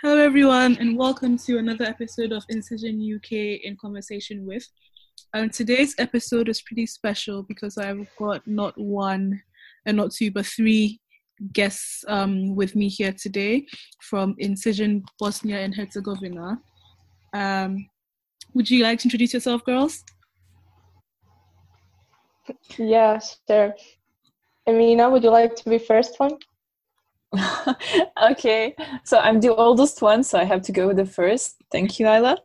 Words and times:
Hello, 0.00 0.16
everyone, 0.16 0.76
and 0.78 0.96
welcome 0.96 1.36
to 1.38 1.58
another 1.58 1.84
episode 1.84 2.30
of 2.30 2.44
Incision 2.50 3.02
UK 3.16 3.32
in 3.64 3.76
conversation 3.80 4.46
with. 4.46 4.64
Um, 5.34 5.50
today's 5.50 5.96
episode 5.98 6.48
is 6.48 6.62
pretty 6.62 6.86
special 6.86 7.42
because 7.42 7.76
I've 7.76 8.06
got 8.16 8.46
not 8.46 8.78
one 8.78 9.42
and 9.86 9.96
not 9.96 10.12
two, 10.12 10.30
but 10.30 10.46
three 10.46 11.00
guests 11.52 12.04
um, 12.06 12.54
with 12.54 12.76
me 12.76 12.86
here 12.86 13.12
today 13.12 13.66
from 14.00 14.36
Incision 14.38 15.02
Bosnia 15.18 15.58
and 15.58 15.74
Herzegovina. 15.74 16.60
Um, 17.34 17.84
would 18.54 18.70
you 18.70 18.84
like 18.84 19.00
to 19.00 19.06
introduce 19.06 19.34
yourself, 19.34 19.64
girls? 19.64 20.04
Yeah, 22.78 23.18
sure. 23.48 23.74
Amina, 24.64 25.10
would 25.10 25.24
you 25.24 25.30
like 25.30 25.56
to 25.56 25.68
be 25.68 25.78
first 25.78 26.20
one? 26.20 26.38
okay, 28.30 28.74
so 29.04 29.18
I'm 29.18 29.40
the 29.40 29.54
oldest 29.54 30.00
one, 30.00 30.22
so 30.22 30.38
I 30.38 30.44
have 30.44 30.62
to 30.62 30.72
go 30.72 30.86
with 30.88 30.96
the 30.96 31.04
first. 31.04 31.56
Thank 31.70 32.00
you, 32.00 32.06
Ayla. 32.06 32.38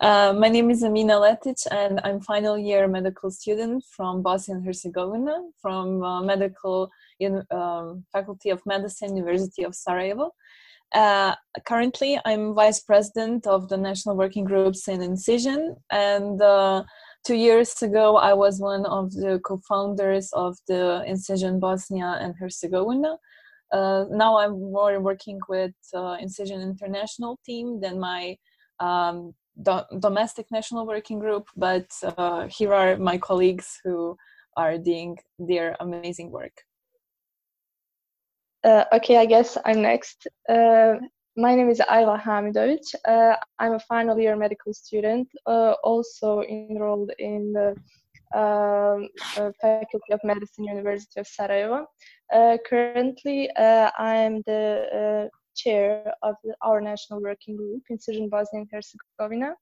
Uh, 0.00 0.32
my 0.36 0.48
name 0.48 0.70
is 0.70 0.82
Amina 0.82 1.14
Letic, 1.14 1.64
and 1.70 2.00
I'm 2.02 2.20
final 2.20 2.58
year 2.58 2.88
medical 2.88 3.30
student 3.30 3.84
from 3.84 4.22
Bosnia 4.22 4.56
and 4.56 4.66
Herzegovina, 4.66 5.36
from 5.62 6.02
uh, 6.02 6.22
Medical 6.22 6.90
in, 7.20 7.44
um, 7.52 8.04
Faculty 8.12 8.50
of 8.50 8.60
Medicine, 8.66 9.16
University 9.16 9.62
of 9.62 9.76
Sarajevo. 9.76 10.32
Uh, 10.92 11.36
currently, 11.64 12.18
I'm 12.24 12.54
vice 12.54 12.80
president 12.80 13.46
of 13.46 13.68
the 13.68 13.76
national 13.76 14.16
working 14.16 14.44
groups 14.44 14.88
in 14.88 15.00
Incision, 15.00 15.76
and 15.92 16.42
uh, 16.42 16.82
two 17.24 17.36
years 17.36 17.80
ago, 17.82 18.16
I 18.16 18.32
was 18.32 18.58
one 18.58 18.84
of 18.86 19.12
the 19.12 19.40
co-founders 19.44 20.30
of 20.32 20.56
the 20.66 21.04
Incision 21.06 21.60
Bosnia 21.60 22.18
and 22.20 22.34
Herzegovina 22.36 23.16
uh, 23.74 24.04
now 24.10 24.38
I'm 24.38 24.54
more 24.72 25.00
working 25.00 25.40
with 25.48 25.74
uh, 25.94 26.16
Incision 26.20 26.60
International 26.60 27.38
team 27.44 27.80
than 27.80 27.98
my 27.98 28.36
um, 28.78 29.34
do- 29.60 29.88
domestic 29.98 30.46
national 30.52 30.86
working 30.86 31.18
group, 31.18 31.48
but 31.56 31.88
uh, 32.16 32.46
here 32.46 32.72
are 32.72 32.96
my 32.96 33.18
colleagues 33.18 33.80
who 33.82 34.16
are 34.56 34.78
doing 34.78 35.18
their 35.38 35.76
amazing 35.80 36.30
work. 36.30 36.56
Uh, 38.62 38.84
okay, 38.92 39.16
I 39.16 39.26
guess 39.26 39.58
I'm 39.64 39.82
next. 39.82 40.28
Uh, 40.48 40.94
my 41.36 41.56
name 41.56 41.68
is 41.68 41.80
Ayla 41.80 42.18
Hamidovic. 42.22 42.94
Uh, 43.04 43.34
I'm 43.58 43.74
a 43.74 43.80
final 43.80 44.16
year 44.18 44.36
medical 44.36 44.72
student, 44.72 45.28
also 45.44 46.42
enrolled 46.42 47.10
in 47.18 47.52
the 47.52 47.74
um, 48.34 49.08
Faculty 49.60 50.12
of 50.12 50.20
Medicine, 50.24 50.64
University 50.64 51.20
of 51.20 51.26
Sarajevo. 51.26 51.86
Uh, 52.32 52.56
currently, 52.66 53.50
uh, 53.56 53.90
I'm 53.98 54.42
the 54.46 55.28
uh, 55.30 55.36
chair 55.54 56.14
of 56.22 56.34
the, 56.42 56.54
our 56.62 56.80
national 56.80 57.22
working 57.22 57.56
group, 57.56 57.82
Incision 57.88 58.28
Bosnia 58.28 58.62
and 58.62 58.68
Herzegovina. 58.72 59.54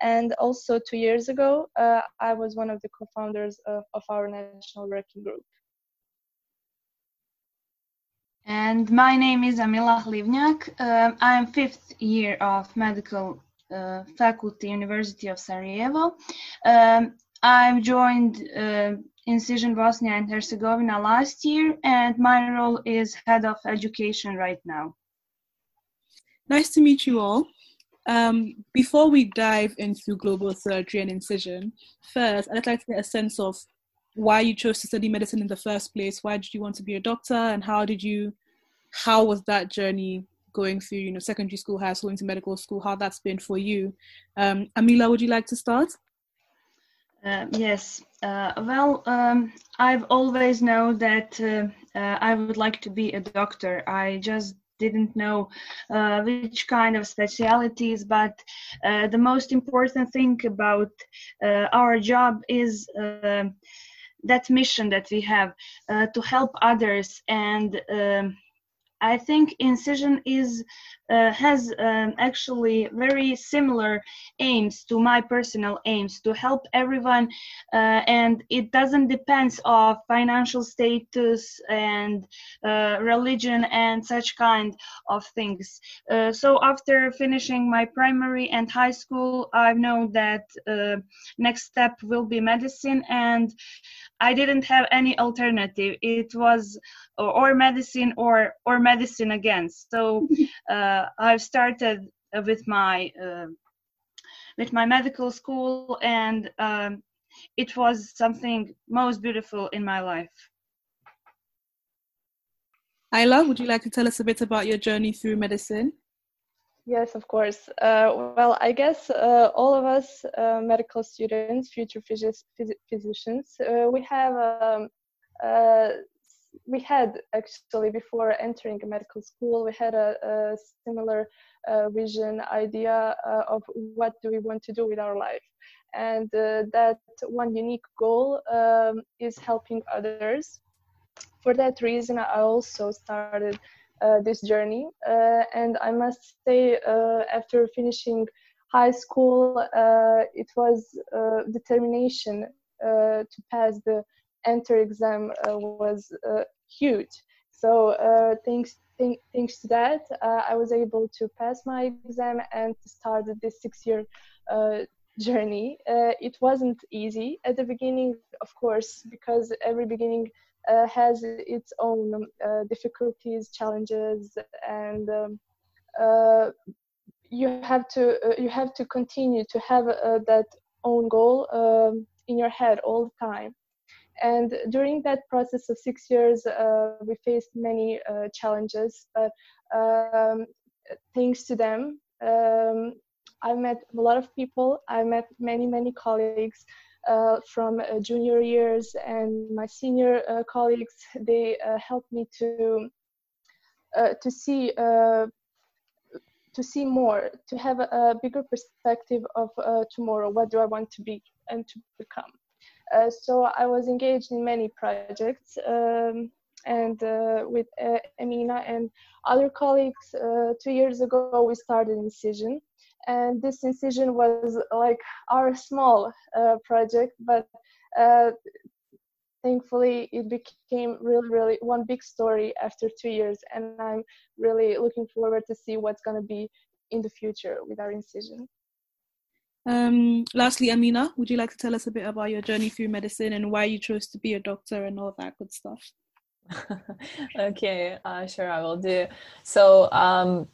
And 0.00 0.32
also, 0.34 0.78
two 0.78 0.96
years 0.96 1.28
ago, 1.28 1.68
I 1.76 2.32
was 2.34 2.56
one 2.56 2.70
of 2.70 2.80
the 2.82 2.88
co 2.88 3.06
founders 3.14 3.60
of, 3.66 3.84
of 3.92 4.02
our 4.08 4.28
national 4.28 4.88
working 4.88 5.22
group. 5.22 5.42
And 8.46 8.90
my 8.90 9.16
name 9.16 9.42
is 9.42 9.58
Amila 9.58 10.02
Hlivnjak. 10.02 10.68
Uh, 10.78 11.12
I 11.20 11.34
am 11.38 11.46
fifth 11.46 11.94
year 11.98 12.34
of 12.40 12.74
medical 12.76 13.42
uh, 13.74 14.04
faculty, 14.18 14.68
University 14.68 15.28
of 15.28 15.38
Sarajevo. 15.38 16.16
Um, 16.66 17.14
I've 17.44 17.82
joined 17.82 18.48
uh, 18.56 18.92
Incision 19.26 19.74
Bosnia 19.74 20.12
and 20.12 20.30
Herzegovina 20.30 20.98
last 20.98 21.44
year, 21.44 21.76
and 21.84 22.18
my 22.18 22.48
role 22.50 22.80
is 22.86 23.14
head 23.26 23.44
of 23.44 23.56
education 23.66 24.34
right 24.34 24.60
now. 24.64 24.94
Nice 26.48 26.70
to 26.70 26.80
meet 26.80 27.06
you 27.06 27.20
all. 27.20 27.46
Um, 28.06 28.64
before 28.72 29.10
we 29.10 29.24
dive 29.34 29.74
into 29.76 30.16
global 30.16 30.54
surgery 30.54 31.02
and 31.02 31.10
incision, 31.10 31.74
first, 32.14 32.48
I'd 32.50 32.66
like 32.66 32.80
to 32.80 32.86
get 32.86 33.00
a 33.00 33.04
sense 33.04 33.38
of 33.38 33.54
why 34.14 34.40
you 34.40 34.54
chose 34.56 34.80
to 34.80 34.86
study 34.86 35.10
medicine 35.10 35.42
in 35.42 35.46
the 35.46 35.54
first 35.54 35.92
place. 35.92 36.24
Why 36.24 36.38
did 36.38 36.54
you 36.54 36.62
want 36.62 36.76
to 36.76 36.82
be 36.82 36.94
a 36.94 37.00
doctor, 37.00 37.34
and 37.34 37.62
how 37.62 37.84
did 37.84 38.02
you, 38.02 38.32
how 38.90 39.22
was 39.22 39.42
that 39.42 39.70
journey 39.70 40.24
going 40.54 40.80
through, 40.80 40.98
you 40.98 41.12
know, 41.12 41.18
secondary 41.18 41.58
school, 41.58 41.78
high 41.78 41.92
school, 41.92 42.08
into 42.08 42.24
medical 42.24 42.56
school? 42.56 42.80
How 42.80 42.96
that's 42.96 43.20
been 43.20 43.38
for 43.38 43.58
you? 43.58 43.92
Um, 44.34 44.70
Amila, 44.78 45.10
would 45.10 45.20
you 45.20 45.28
like 45.28 45.44
to 45.48 45.56
start? 45.56 45.92
Uh, 47.24 47.46
yes. 47.52 48.02
Uh, 48.22 48.52
well, 48.58 49.02
um, 49.06 49.52
I've 49.78 50.04
always 50.10 50.62
known 50.62 50.98
that 50.98 51.40
uh, 51.40 51.66
uh, 51.98 52.18
I 52.20 52.34
would 52.34 52.56
like 52.56 52.80
to 52.82 52.90
be 52.90 53.12
a 53.12 53.20
doctor. 53.20 53.82
I 53.88 54.18
just 54.18 54.56
didn't 54.78 55.14
know 55.16 55.48
uh, 55.92 56.22
which 56.22 56.66
kind 56.68 56.96
of 56.96 57.06
specialities, 57.06 58.04
but 58.04 58.38
uh, 58.84 59.06
the 59.08 59.18
most 59.18 59.52
important 59.52 60.12
thing 60.12 60.38
about 60.46 60.90
our 61.72 61.98
job 61.98 62.40
is 62.48 62.86
that 64.24 64.50
mission 64.50 64.88
that 64.90 65.06
we 65.10 65.20
have 65.20 65.52
to 66.14 66.20
help 66.20 66.50
others 66.62 67.22
and 67.28 67.80
um, 67.92 68.36
I 69.00 69.18
think 69.18 69.54
incision 69.58 70.22
is 70.24 70.64
uh, 71.10 71.30
has 71.32 71.72
um, 71.78 72.14
actually 72.18 72.88
very 72.92 73.36
similar 73.36 74.02
aims 74.38 74.84
to 74.84 74.98
my 74.98 75.20
personal 75.20 75.78
aims 75.86 76.20
to 76.20 76.32
help 76.32 76.66
everyone, 76.72 77.28
uh, 77.72 78.02
and 78.06 78.42
it 78.50 78.70
doesn't 78.72 79.08
depend 79.08 79.58
of 79.64 79.96
financial 80.08 80.62
status 80.62 81.60
and 81.68 82.26
uh, 82.64 82.96
religion 83.00 83.64
and 83.64 84.04
such 84.04 84.36
kind 84.36 84.74
of 85.08 85.24
things. 85.34 85.80
Uh, 86.10 86.32
so 86.32 86.58
after 86.62 87.12
finishing 87.12 87.70
my 87.70 87.84
primary 87.84 88.48
and 88.50 88.70
high 88.70 88.90
school, 88.90 89.48
I 89.52 89.72
know 89.74 90.08
that 90.12 90.44
uh, 90.66 90.96
next 91.38 91.64
step 91.64 91.98
will 92.02 92.24
be 92.24 92.40
medicine 92.40 93.04
and 93.08 93.54
I 94.20 94.32
didn't 94.34 94.64
have 94.64 94.86
any 94.90 95.18
alternative. 95.18 95.96
It 96.00 96.34
was 96.34 96.78
or, 97.18 97.54
medicine 97.54 98.12
or 98.16 98.54
or 98.66 98.78
medicine 98.80 99.32
again. 99.32 99.68
So 99.68 100.28
I've 101.18 101.42
started 101.42 101.98
with 102.50 102.62
my 102.66 102.96
uh, 103.24 103.46
with 104.58 104.72
my 104.72 104.84
medical 104.86 105.30
school, 105.30 105.98
and 106.02 106.50
um, 106.58 107.02
it 107.56 107.76
was 107.76 107.96
something 108.16 108.74
most 108.88 109.20
beautiful 109.22 109.68
in 109.72 109.84
my 109.84 110.00
life. 110.00 110.36
Ayla, 113.14 113.46
would 113.46 113.60
you 113.60 113.66
like 113.66 113.82
to 113.82 113.90
tell 113.90 114.08
us 114.08 114.20
a 114.20 114.24
bit 114.24 114.40
about 114.40 114.66
your 114.66 114.78
journey 114.78 115.12
through 115.12 115.36
medicine? 115.36 115.92
Yes, 116.86 117.14
of 117.14 117.26
course. 117.28 117.68
Uh, 117.80 118.12
well, 118.36 118.58
I 118.60 118.72
guess 118.72 119.08
uh, 119.10 119.50
all 119.54 119.74
of 119.74 119.84
us 119.84 120.24
uh, 120.36 120.60
medical 120.62 121.02
students, 121.02 121.72
future 121.72 122.02
phys- 122.02 122.44
phys- 122.60 122.80
physicians, 122.90 123.56
uh, 123.60 123.88
we 123.90 124.02
have 124.02 124.34
um, 124.34 124.88
uh, 125.42 125.88
we 126.66 126.80
had 126.80 127.20
actually 127.34 127.90
before 127.90 128.34
entering 128.40 128.80
medical 128.84 129.22
school, 129.22 129.64
we 129.64 129.72
had 129.72 129.94
a, 129.94 130.16
a 130.22 130.56
similar 130.86 131.28
uh, 131.68 131.88
vision 131.90 132.40
idea 132.52 133.16
of 133.48 133.62
what 133.74 134.12
do 134.22 134.30
we 134.30 134.38
want 134.38 134.62
to 134.64 134.72
do 134.72 134.86
with 134.86 134.98
our 134.98 135.16
life, 135.16 135.46
and 135.94 136.28
that 136.32 136.98
one 137.28 137.54
unique 137.54 137.86
goal 137.98 138.40
um, 138.52 139.02
is 139.20 139.38
helping 139.38 139.82
others. 139.92 140.60
For 141.42 141.54
that 141.54 141.80
reason, 141.82 142.18
I 142.18 142.40
also 142.40 142.90
started 142.90 143.58
uh, 144.00 144.20
this 144.20 144.40
journey. 144.40 144.88
Uh, 145.06 145.44
and 145.54 145.78
I 145.80 145.92
must 145.92 146.34
say, 146.46 146.78
uh, 146.86 147.22
after 147.32 147.68
finishing 147.74 148.26
high 148.72 148.90
school, 148.90 149.66
it 150.34 150.48
was 150.56 150.98
determination 151.52 152.46
to 152.82 153.42
pass 153.50 153.80
the 153.86 154.02
enter 154.46 154.76
exam 154.76 155.32
was 155.46 156.12
huge. 156.68 157.22
So 157.50 157.96
thanks 158.44 158.76
th- 158.98 159.18
thanks 159.34 159.60
to 159.60 159.68
that, 159.68 160.02
I 160.22 160.54
was 160.54 160.72
able 160.72 161.08
to 161.18 161.28
pass 161.38 161.62
my 161.66 161.84
exam 162.04 162.40
and 162.52 162.74
start 162.86 163.24
this 163.42 163.60
six-year 163.62 164.04
journey. 165.18 165.78
Uh, 165.88 166.12
it 166.20 166.36
wasn't 166.40 166.80
easy 166.90 167.40
at 167.44 167.56
the 167.56 167.64
beginning, 167.64 168.14
of 168.40 168.54
course, 168.54 169.04
because 169.10 169.52
every 169.64 169.86
beginning 169.86 170.30
uh, 170.68 170.86
has 170.86 171.22
its 171.24 171.72
own 171.78 172.26
uh, 172.44 172.64
difficulties, 172.68 173.50
challenges, 173.50 174.36
and 174.68 175.08
um, 175.10 175.38
uh, 176.00 176.50
you 177.30 177.48
have 177.48 177.88
to 177.88 178.14
uh, 178.26 178.34
you 178.38 178.48
have 178.48 178.72
to 178.74 178.84
continue 178.84 179.44
to 179.50 179.58
have 179.60 179.86
uh, 179.88 180.18
that 180.26 180.46
own 180.84 181.08
goal 181.08 181.48
um, 181.52 182.06
in 182.28 182.38
your 182.38 182.48
head 182.48 182.78
all 182.80 183.04
the 183.06 183.26
time. 183.26 183.54
And 184.22 184.54
during 184.70 185.02
that 185.02 185.28
process 185.28 185.68
of 185.68 185.78
six 185.78 186.08
years, 186.10 186.46
uh, 186.46 186.96
we 187.00 187.16
faced 187.24 187.50
many 187.54 188.00
challenges, 188.32 189.06
but 189.14 189.32
um, 189.74 190.46
thanks 191.14 191.44
to 191.44 191.56
them, 191.56 192.00
um, 192.24 192.94
I 193.42 193.52
met 193.54 193.78
a 193.96 194.00
lot 194.00 194.16
of 194.16 194.34
people. 194.34 194.78
I 194.88 195.02
met 195.02 195.26
many 195.38 195.66
many 195.66 195.92
colleagues 195.92 196.64
uh, 197.08 197.40
from 197.46 197.80
uh, 197.80 198.00
junior 198.00 198.40
years 198.40 198.94
and 199.06 199.54
my 199.54 199.66
senior 199.66 200.22
uh, 200.28 200.42
colleagues 200.44 200.94
they 201.20 201.58
helped 201.78 202.10
me 202.12 202.26
to 202.38 202.88
to 204.22 204.30
see 204.30 204.72
to 206.54 206.62
see 206.62 206.84
more, 206.84 207.30
to 207.48 207.58
have 207.58 207.80
a, 207.80 207.88
a 207.92 208.14
bigger 208.22 208.42
perspective 208.44 209.22
of 209.34 209.50
uh, 209.58 209.84
tomorrow. 209.94 210.30
What 210.30 210.50
do 210.50 210.58
I 210.58 210.66
want 210.66 210.90
to 210.92 211.02
be 211.02 211.22
and 211.48 211.66
to 211.66 211.80
become? 211.98 212.30
Uh, 212.92 213.10
so 213.10 213.44
I 213.56 213.66
was 213.66 213.88
engaged 213.88 214.32
in 214.32 214.44
many 214.44 214.68
projects, 214.76 215.56
um, 215.66 216.30
and 216.66 217.02
uh, 217.02 217.44
with 217.46 217.66
uh, 217.82 217.98
Amina 218.20 218.62
and 218.66 218.90
other 219.26 219.48
colleagues, 219.48 220.14
two 220.62 220.70
years 220.70 221.00
ago 221.00 221.44
we 221.46 221.54
started 221.54 221.98
Incision, 221.98 222.60
and 223.06 223.40
this 223.40 223.64
Incision 223.64 224.14
was 224.14 224.58
like 224.72 224.98
our 225.30 225.54
small 225.54 226.12
project, 226.64 227.12
but 227.20 227.48
thankfully 229.44 230.08
it 230.10 230.28
became 230.28 230.96
really 231.00 231.28
really 231.28 231.58
one 231.60 231.84
big 231.86 232.02
story 232.02 232.54
after 232.62 232.88
two 233.00 233.10
years 233.10 233.38
and 233.54 233.78
i'm 233.78 234.02
really 234.38 234.78
looking 234.78 235.06
forward 235.14 235.42
to 235.46 235.54
see 235.54 235.76
what's 235.76 236.00
going 236.00 236.16
to 236.16 236.26
be 236.26 236.48
in 236.90 237.02
the 237.02 237.10
future 237.10 237.58
with 237.68 237.78
our 237.78 237.92
incision 237.92 238.48
um, 239.66 240.24
lastly 240.34 240.70
amina 240.70 241.12
would 241.16 241.30
you 241.30 241.36
like 241.36 241.50
to 241.50 241.56
tell 241.56 241.74
us 241.74 241.86
a 241.86 241.90
bit 241.90 242.06
about 242.06 242.30
your 242.30 242.42
journey 242.42 242.68
through 242.68 242.88
medicine 242.88 243.32
and 243.32 243.50
why 243.50 243.64
you 243.64 243.78
chose 243.78 244.06
to 244.06 244.18
be 244.18 244.34
a 244.34 244.40
doctor 244.40 244.84
and 244.84 244.98
all 244.98 245.14
that 245.18 245.36
good 245.38 245.52
stuff? 245.52 245.82
Okay 247.38 247.98
uh, 248.04 248.26
sure 248.26 248.50
i 248.50 248.60
will 248.60 248.76
do. 248.76 249.06
So 249.42 249.90
um, 249.92 250.48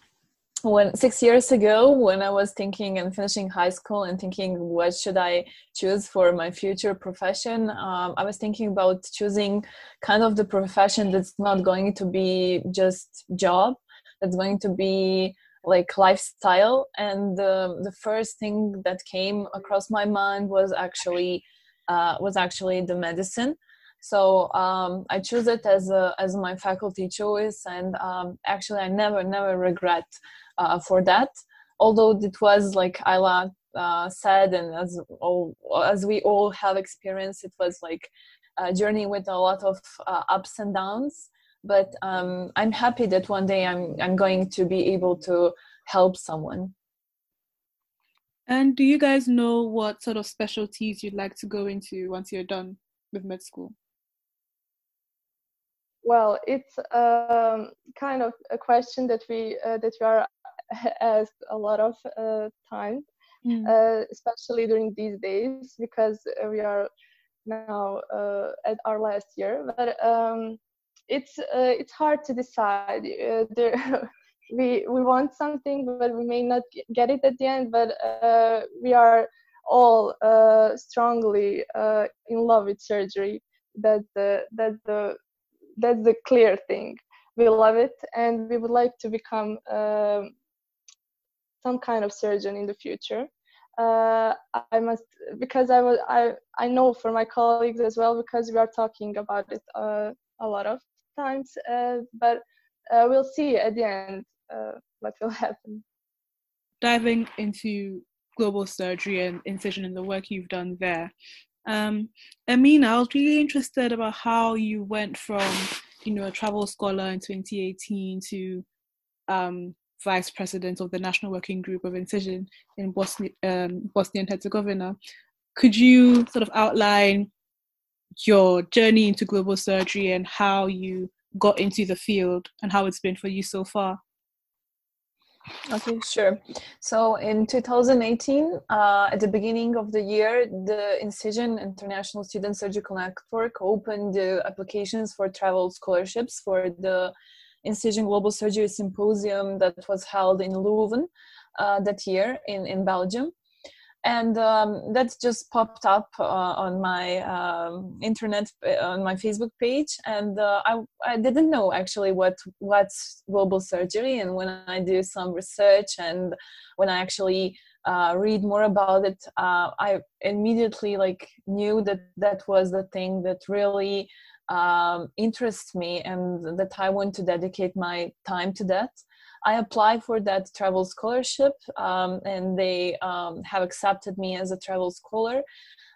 when 0.62 0.94
six 0.94 1.22
years 1.22 1.50
ago 1.52 1.90
when 1.90 2.20
i 2.22 2.30
was 2.30 2.52
thinking 2.52 2.98
and 2.98 3.14
finishing 3.14 3.48
high 3.48 3.70
school 3.70 4.04
and 4.04 4.20
thinking 4.20 4.58
what 4.58 4.94
should 4.94 5.16
i 5.16 5.44
choose 5.74 6.06
for 6.06 6.32
my 6.32 6.50
future 6.50 6.94
profession? 6.94 7.70
Um, 7.70 8.14
i 8.16 8.24
was 8.24 8.36
thinking 8.36 8.68
about 8.68 9.04
choosing 9.12 9.64
kind 10.02 10.22
of 10.22 10.36
the 10.36 10.44
profession 10.44 11.10
that's 11.10 11.34
not 11.38 11.62
going 11.62 11.94
to 11.94 12.04
be 12.04 12.62
just 12.70 13.24
job 13.34 13.74
that's 14.20 14.36
going 14.36 14.58
to 14.60 14.68
be 14.68 15.34
like 15.64 15.96
lifestyle 15.98 16.88
and 16.96 17.36
the, 17.36 17.78
the 17.82 17.92
first 17.92 18.38
thing 18.38 18.80
that 18.84 18.98
came 19.04 19.46
across 19.54 19.90
my 19.90 20.04
mind 20.04 20.48
was 20.48 20.72
actually 20.72 21.44
uh, 21.88 22.16
was 22.20 22.36
actually 22.36 22.80
the 22.80 22.94
medicine 22.94 23.54
so 24.00 24.50
um, 24.54 25.04
i 25.10 25.18
chose 25.18 25.46
it 25.46 25.66
as 25.66 25.90
a, 25.90 26.14
as 26.18 26.34
my 26.36 26.56
faculty 26.56 27.08
choice 27.08 27.62
and 27.66 27.94
um, 27.96 28.38
actually 28.46 28.80
i 28.80 28.88
never 28.88 29.22
never 29.22 29.58
regret 29.58 30.06
uh, 30.60 30.78
for 30.78 31.02
that. 31.02 31.30
Although 31.80 32.18
it 32.22 32.40
was 32.40 32.74
like 32.74 32.98
Ayla 32.98 33.50
uh, 33.74 34.10
said, 34.10 34.52
and 34.52 34.74
as 34.74 35.00
all 35.20 35.56
as 35.86 36.04
we 36.04 36.20
all 36.22 36.50
have 36.50 36.76
experienced, 36.76 37.44
it 37.44 37.54
was 37.58 37.78
like 37.82 38.08
a 38.58 38.72
journey 38.72 39.06
with 39.06 39.26
a 39.28 39.38
lot 39.38 39.62
of 39.64 39.80
uh, 40.06 40.22
ups 40.28 40.58
and 40.58 40.74
downs. 40.74 41.30
But 41.62 41.94
um, 42.02 42.50
I'm 42.56 42.72
happy 42.72 43.06
that 43.06 43.28
one 43.28 43.46
day 43.46 43.66
I'm 43.66 43.94
I'm 44.00 44.16
going 44.16 44.48
to 44.50 44.64
be 44.64 44.92
able 44.94 45.16
to 45.28 45.52
help 45.84 46.16
someone. 46.16 46.74
And 48.48 48.74
do 48.74 48.82
you 48.82 48.98
guys 48.98 49.28
know 49.28 49.62
what 49.62 50.02
sort 50.02 50.16
of 50.16 50.26
specialties 50.26 51.02
you'd 51.02 51.14
like 51.14 51.36
to 51.36 51.46
go 51.46 51.66
into 51.66 52.10
once 52.10 52.32
you're 52.32 52.42
done 52.44 52.76
with 53.12 53.24
med 53.24 53.42
school? 53.42 53.72
Well, 56.02 56.38
it's 56.46 56.76
um, 56.92 57.70
kind 57.98 58.22
of 58.22 58.32
a 58.50 58.58
question 58.58 59.06
that 59.08 59.22
we 59.28 59.58
uh, 59.64 59.78
that 59.78 59.92
we 60.00 60.06
are 60.06 60.26
asked 61.00 61.44
a 61.50 61.56
lot 61.56 61.78
of 61.78 61.94
uh, 62.16 62.48
times, 62.68 63.04
mm. 63.46 63.66
uh, 63.68 64.06
especially 64.10 64.66
during 64.66 64.94
these 64.96 65.18
days 65.20 65.74
because 65.78 66.18
we 66.48 66.60
are 66.60 66.88
now 67.46 68.00
uh, 68.12 68.52
at 68.66 68.78
our 68.84 68.98
last 68.98 69.26
year. 69.36 69.72
But 69.76 70.02
um, 70.04 70.58
it's 71.10 71.38
uh, 71.38 71.74
it's 71.80 71.92
hard 71.92 72.24
to 72.26 72.34
decide. 72.34 73.04
Uh, 73.06 73.44
there, 73.56 74.10
we 74.56 74.86
we 74.88 75.02
want 75.02 75.34
something, 75.34 75.86
but 75.86 76.14
we 76.14 76.24
may 76.24 76.42
not 76.42 76.62
get 76.94 77.10
it 77.10 77.20
at 77.24 77.38
the 77.38 77.46
end. 77.46 77.72
But 77.72 77.92
uh, 78.04 78.62
we 78.82 78.92
are 78.94 79.28
all 79.68 80.14
strongly 80.76 81.64
in 82.28 82.38
love 82.38 82.64
with 82.66 82.80
surgery. 82.80 83.42
That 83.76 84.02
the 84.14 84.42
that 84.56 84.74
the 84.86 85.14
that's 85.78 86.04
the 86.04 86.14
clear 86.26 86.56
thing 86.68 86.96
we 87.36 87.48
love 87.48 87.76
it 87.76 87.94
and 88.16 88.48
we 88.48 88.56
would 88.58 88.70
like 88.70 88.98
to 88.98 89.08
become 89.08 89.58
um, 89.70 90.34
some 91.62 91.78
kind 91.78 92.04
of 92.04 92.12
surgeon 92.12 92.56
in 92.56 92.66
the 92.66 92.74
future. 92.74 93.26
Uh, 93.78 94.34
I 94.70 94.80
must 94.80 95.04
because 95.38 95.70
I 95.70 95.80
was 95.80 95.98
I 96.08 96.32
I 96.58 96.68
know 96.68 96.92
for 96.92 97.12
my 97.12 97.24
colleagues 97.24 97.80
as 97.80 97.96
well 97.96 98.16
because 98.16 98.50
we 98.52 98.58
are 98.58 98.70
talking 98.74 99.16
about 99.16 99.44
it 99.52 99.62
uh, 99.74 100.10
a 100.40 100.46
lot 100.46 100.66
of 100.66 100.80
times. 101.20 101.52
Uh, 101.70 101.98
but 102.24 102.38
uh, 102.92 103.06
we'll 103.08 103.30
see 103.36 103.56
at 103.56 103.74
the 103.74 103.84
end 103.84 104.24
uh, 104.54 104.72
what 105.00 105.14
will 105.20 105.30
happen. 105.44 105.84
Diving 106.80 107.28
into 107.38 108.00
global 108.36 108.66
surgery 108.66 109.26
and 109.26 109.40
incision 109.44 109.84
and 109.84 109.96
the 109.96 110.02
work 110.02 110.24
you've 110.30 110.48
done 110.48 110.76
there. 110.80 111.12
Um, 111.68 112.08
Amina, 112.48 112.88
I 112.88 112.98
was 112.98 113.08
really 113.14 113.40
interested 113.40 113.92
about 113.92 114.14
how 114.14 114.54
you 114.54 114.82
went 114.82 115.16
from, 115.16 115.52
you 116.04 116.14
know, 116.14 116.26
a 116.26 116.30
travel 116.30 116.66
scholar 116.66 117.08
in 117.08 117.20
2018 117.20 118.20
to 118.30 118.64
um, 119.28 119.74
vice 120.02 120.30
president 120.30 120.80
of 120.80 120.90
the 120.90 120.98
National 120.98 121.32
Working 121.32 121.60
Group 121.60 121.84
of 121.84 121.94
Incision 121.94 122.48
in 122.78 122.92
Bosnia, 122.92 123.30
um, 123.42 123.90
Bosnia 123.94 124.22
and 124.22 124.30
Herzegovina. 124.30 124.96
Could 125.56 125.76
you 125.76 126.26
sort 126.32 126.42
of 126.42 126.50
outline 126.54 127.30
your 128.26 128.62
journey 128.62 129.08
into 129.08 129.24
global 129.24 129.56
surgery 129.56 130.12
and 130.12 130.26
how 130.26 130.66
you 130.66 131.10
got 131.38 131.58
into 131.60 131.84
the 131.84 131.96
field 131.96 132.48
and 132.62 132.72
how 132.72 132.86
it's 132.86 133.00
been 133.00 133.16
for 133.16 133.28
you 133.28 133.42
so 133.42 133.64
far? 133.64 134.00
Okay, 135.72 135.98
sure. 136.04 136.38
So 136.80 137.16
in 137.16 137.46
2018, 137.46 138.60
uh, 138.68 139.08
at 139.10 139.20
the 139.20 139.28
beginning 139.28 139.76
of 139.76 139.90
the 139.90 140.00
year, 140.00 140.46
the 140.46 140.98
Incision 141.00 141.58
International 141.58 142.24
Student 142.24 142.56
Surgical 142.56 142.96
Network 142.96 143.54
opened 143.60 144.14
the 144.14 144.42
applications 144.44 145.14
for 145.14 145.28
travel 145.28 145.70
scholarships 145.70 146.40
for 146.40 146.70
the 146.78 147.12
Incision 147.64 148.04
Global 148.06 148.30
Surgery 148.30 148.68
Symposium 148.68 149.58
that 149.58 149.76
was 149.88 150.04
held 150.04 150.40
in 150.40 150.52
Leuven 150.52 151.04
uh, 151.58 151.80
that 151.80 152.06
year 152.06 152.38
in, 152.46 152.66
in 152.66 152.84
Belgium. 152.84 153.32
And 154.04 154.38
um, 154.38 154.94
that 154.94 155.14
just 155.20 155.50
popped 155.50 155.84
up 155.84 156.08
uh, 156.18 156.24
on 156.24 156.80
my 156.80 157.18
um, 157.18 157.98
internet, 158.00 158.50
uh, 158.66 158.86
on 158.86 159.04
my 159.04 159.14
Facebook 159.14 159.50
page. 159.60 159.94
And 160.06 160.38
uh, 160.38 160.62
I, 160.64 160.80
I 161.04 161.16
didn't 161.18 161.50
know 161.50 161.72
actually 161.72 162.12
what 162.12 162.38
what's 162.60 163.22
global 163.30 163.60
surgery. 163.60 164.20
And 164.20 164.34
when 164.34 164.48
I 164.48 164.80
do 164.80 165.02
some 165.02 165.34
research 165.34 165.98
and 165.98 166.34
when 166.76 166.88
I 166.88 166.98
actually 166.98 167.58
uh, 167.84 168.14
read 168.16 168.42
more 168.42 168.62
about 168.62 169.04
it, 169.04 169.22
uh, 169.36 169.70
I 169.78 170.00
immediately 170.22 170.96
like 170.96 171.28
knew 171.46 171.82
that 171.82 172.00
that 172.16 172.42
was 172.48 172.70
the 172.70 172.84
thing 172.92 173.22
that 173.24 173.40
really 173.48 174.08
um, 174.48 175.08
interests 175.16 175.74
me 175.74 176.00
and 176.02 176.58
that 176.58 176.72
I 176.78 176.90
want 176.90 177.14
to 177.14 177.22
dedicate 177.22 177.76
my 177.76 178.12
time 178.26 178.52
to 178.54 178.64
that. 178.64 178.90
I 179.44 179.54
applied 179.54 180.04
for 180.04 180.20
that 180.20 180.50
travel 180.54 180.84
scholarship 180.84 181.52
um, 181.76 182.20
and 182.24 182.58
they 182.58 182.96
um, 182.98 183.42
have 183.44 183.62
accepted 183.62 184.18
me 184.18 184.36
as 184.36 184.50
a 184.50 184.58
travel 184.58 184.90
scholar. 184.90 185.42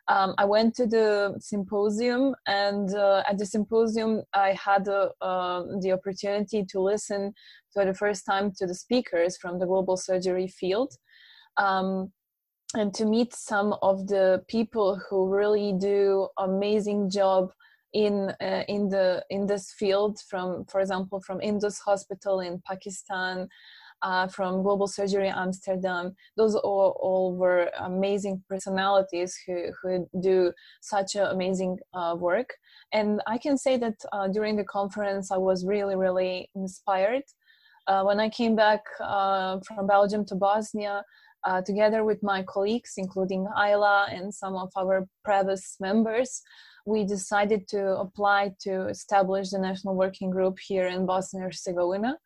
Um, 0.09 0.35
I 0.37 0.45
went 0.45 0.75
to 0.77 0.87
the 0.87 1.35
symposium, 1.41 2.35
and 2.47 2.95
uh, 2.95 3.23
at 3.27 3.39
the 3.39 3.47
symposium, 3.47 4.23
I 4.35 4.53
had 4.53 4.87
uh, 4.87 5.09
uh, 5.23 5.63
the 5.81 5.93
opportunity 5.93 6.63
to 6.63 6.81
listen 6.81 7.33
for 7.73 7.87
the 7.87 7.95
first 7.95 8.27
time 8.27 8.53
to 8.59 8.67
the 8.67 8.75
speakers 8.75 9.39
from 9.39 9.59
the 9.59 9.67
global 9.67 9.97
surgery 9.97 10.47
field. 10.47 10.93
Um, 11.57 12.13
and 12.75 12.93
to 12.95 13.07
meet 13.07 13.33
some 13.35 13.75
of 13.83 14.09
the 14.09 14.43
people 14.49 15.01
who 15.09 15.29
really 15.29 15.73
do 15.73 16.29
amazing 16.39 17.09
job 17.09 17.53
in 17.95 18.33
uh, 18.43 18.65
in 18.69 18.89
the 18.89 19.25
in 19.31 19.47
this 19.47 19.73
field 19.73 20.21
from 20.29 20.65
for 20.67 20.81
example 20.81 21.21
from 21.21 21.41
indus 21.41 21.79
hospital 21.79 22.41
in 22.41 22.61
pakistan 22.67 23.49
uh, 24.03 24.27
from 24.27 24.63
global 24.63 24.87
surgery 24.87 25.29
amsterdam. 25.29 26.15
Those 26.37 26.57
all, 26.57 26.99
all 27.01 27.35
were 27.35 27.71
amazing 27.79 28.43
personalities 28.51 29.39
who, 29.47 29.69
who 29.81 30.07
do 30.21 30.53
such 30.83 31.15
amazing 31.15 31.79
uh, 31.95 32.17
work. 32.19 32.51
And 32.93 33.23
i 33.27 33.39
can 33.39 33.57
say 33.57 33.77
that 33.79 33.95
uh, 34.13 34.29
during 34.29 34.57
the 34.57 34.65
conference 34.65 35.31
i 35.31 35.39
was 35.39 35.65
really 35.65 35.97
really 35.97 36.51
inspired. 36.55 37.25
Uh, 37.87 38.03
when 38.03 38.19
i 38.19 38.29
came 38.29 38.57
back 38.57 38.83
uh, 39.01 39.61
from 39.67 39.87
belgium 39.87 40.25
to 40.25 40.35
bosnia 40.35 41.05
uh, 41.45 41.61
together 41.63 42.05
with 42.05 42.23
my 42.23 42.43
colleagues, 42.43 42.95
including 42.97 43.47
Ayla 43.57 44.13
and 44.13 44.33
some 44.33 44.57
of 44.57 44.71
our 44.77 45.07
previous 45.25 45.77
members, 45.79 46.43
we 46.87 47.05
decided 47.05 47.67
to 47.69 47.99
apply 47.99 48.53
to 48.61 48.89
establish 48.89 49.51
the 49.51 49.59
national 49.59 49.95
working 49.95 50.31
group 50.31 50.59
here 50.59 50.87
in 50.87 51.07
Bosnia 51.07 51.45
and 51.45 51.53
Herzegovina. 51.53 52.17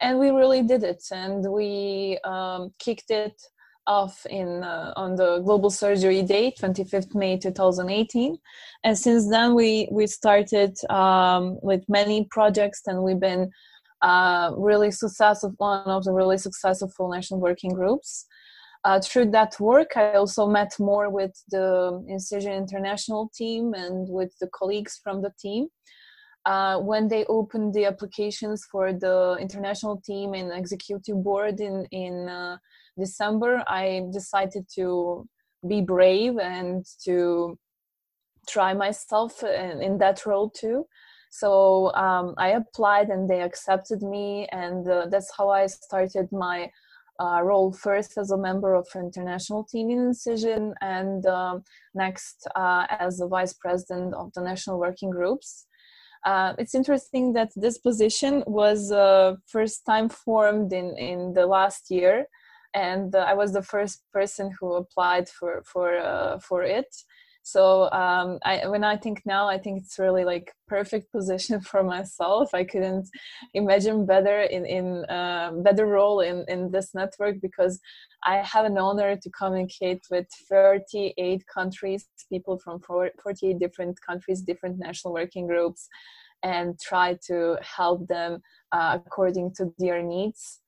And 0.00 0.18
we 0.18 0.30
really 0.30 0.62
did 0.62 0.82
it. 0.82 1.02
And 1.12 1.44
we 1.50 2.18
um, 2.24 2.70
kicked 2.78 3.10
it 3.10 3.40
off 3.86 4.24
in 4.30 4.62
uh, 4.62 4.92
on 4.96 5.16
the 5.16 5.40
global 5.40 5.68
surgery 5.68 6.22
day 6.22 6.54
25th 6.60 7.16
may 7.16 7.36
2018 7.36 8.38
and 8.84 8.96
since 8.96 9.28
then 9.28 9.56
we 9.56 9.88
we 9.90 10.06
started 10.06 10.72
um, 10.88 11.58
with 11.62 11.82
many 11.88 12.24
projects 12.30 12.82
and 12.86 13.02
we've 13.02 13.18
been 13.18 13.50
uh, 14.02 14.52
really 14.56 14.90
successful, 14.90 15.54
one 15.58 15.86
of 15.86 16.04
the 16.04 16.12
really 16.12 16.36
successful 16.36 17.08
national 17.08 17.40
working 17.40 17.72
groups. 17.72 18.26
Uh, 18.84 19.00
through 19.00 19.30
that 19.30 19.58
work, 19.60 19.96
I 19.96 20.14
also 20.14 20.46
met 20.46 20.72
more 20.80 21.08
with 21.08 21.32
the 21.50 22.04
Incision 22.08 22.52
International 22.52 23.30
team 23.32 23.74
and 23.74 24.08
with 24.08 24.32
the 24.40 24.48
colleagues 24.48 24.98
from 25.02 25.22
the 25.22 25.32
team. 25.38 25.68
Uh, 26.44 26.78
when 26.80 27.06
they 27.06 27.24
opened 27.26 27.72
the 27.72 27.84
applications 27.84 28.64
for 28.64 28.92
the 28.92 29.36
international 29.40 30.02
team 30.04 30.34
and 30.34 30.52
executive 30.52 31.22
board 31.22 31.60
in 31.60 31.86
in 31.92 32.28
uh, 32.28 32.56
December, 32.98 33.62
I 33.68 34.02
decided 34.12 34.66
to 34.74 35.28
be 35.68 35.80
brave 35.80 36.38
and 36.38 36.84
to 37.04 37.56
try 38.48 38.74
myself 38.74 39.44
in, 39.44 39.80
in 39.80 39.98
that 39.98 40.26
role 40.26 40.50
too. 40.50 40.86
So 41.30 41.94
um, 41.94 42.34
I 42.36 42.48
applied 42.48 43.08
and 43.08 43.30
they 43.30 43.40
accepted 43.42 44.02
me, 44.02 44.48
and 44.50 44.86
uh, 44.88 45.06
that's 45.08 45.30
how 45.38 45.48
I 45.50 45.66
started 45.68 46.28
my 46.32 46.70
uh, 47.22 47.40
role 47.42 47.72
first 47.72 48.18
as 48.18 48.30
a 48.30 48.42
member 48.48 48.74
of 48.74 48.86
international 48.94 49.62
team 49.72 49.90
in 49.90 49.98
Incision, 49.98 50.74
and 50.80 51.24
um, 51.26 51.62
next 51.94 52.36
uh, 52.56 52.84
as 52.88 53.18
the 53.18 53.28
vice 53.28 53.54
president 53.64 54.14
of 54.14 54.32
the 54.34 54.42
national 54.42 54.78
working 54.78 55.10
groups. 55.10 55.66
Uh, 56.24 56.52
it's 56.58 56.74
interesting 56.74 57.32
that 57.32 57.50
this 57.56 57.78
position 57.78 58.44
was 58.46 58.92
uh, 58.92 59.34
first 59.46 59.84
time 59.84 60.08
formed 60.08 60.72
in, 60.72 60.96
in 60.96 61.32
the 61.34 61.46
last 61.46 61.90
year 61.90 62.26
and 62.74 63.14
uh, 63.14 63.18
I 63.18 63.34
was 63.34 63.52
the 63.52 63.62
first 63.62 64.02
person 64.12 64.50
who 64.58 64.74
applied 64.74 65.28
for 65.28 65.62
for 65.64 65.96
uh, 65.96 66.38
for 66.38 66.62
it. 66.62 66.94
So 67.42 67.90
um, 67.90 68.38
I, 68.44 68.66
when 68.68 68.84
I 68.84 68.96
think 68.96 69.22
now, 69.24 69.48
I 69.48 69.58
think 69.58 69.82
it's 69.82 69.98
really 69.98 70.24
like 70.24 70.52
perfect 70.68 71.10
position 71.10 71.60
for 71.70 71.82
myself. 71.82 72.54
I 72.54 72.64
couldn't 72.64 73.08
imagine 73.52 74.06
better 74.06 74.42
in 74.42 74.64
in 74.64 75.04
uh, 75.06 75.50
better 75.56 75.86
role 75.86 76.20
in 76.20 76.44
in 76.48 76.70
this 76.70 76.94
network 76.94 77.40
because 77.40 77.80
I 78.24 78.36
have 78.36 78.64
an 78.64 78.78
honor 78.78 79.16
to 79.16 79.30
communicate 79.30 80.02
with 80.10 80.26
38 80.48 81.42
countries, 81.52 82.06
people 82.28 82.58
from 82.58 82.80
48 82.80 83.58
different 83.58 84.00
countries, 84.00 84.42
different 84.42 84.78
national 84.78 85.12
working 85.12 85.48
groups, 85.48 85.88
and 86.44 86.78
try 86.80 87.18
to 87.26 87.58
help 87.60 88.06
them 88.06 88.40
uh, 88.70 88.98
according 89.04 89.54
to 89.56 89.72
their 89.78 90.02
needs 90.02 90.60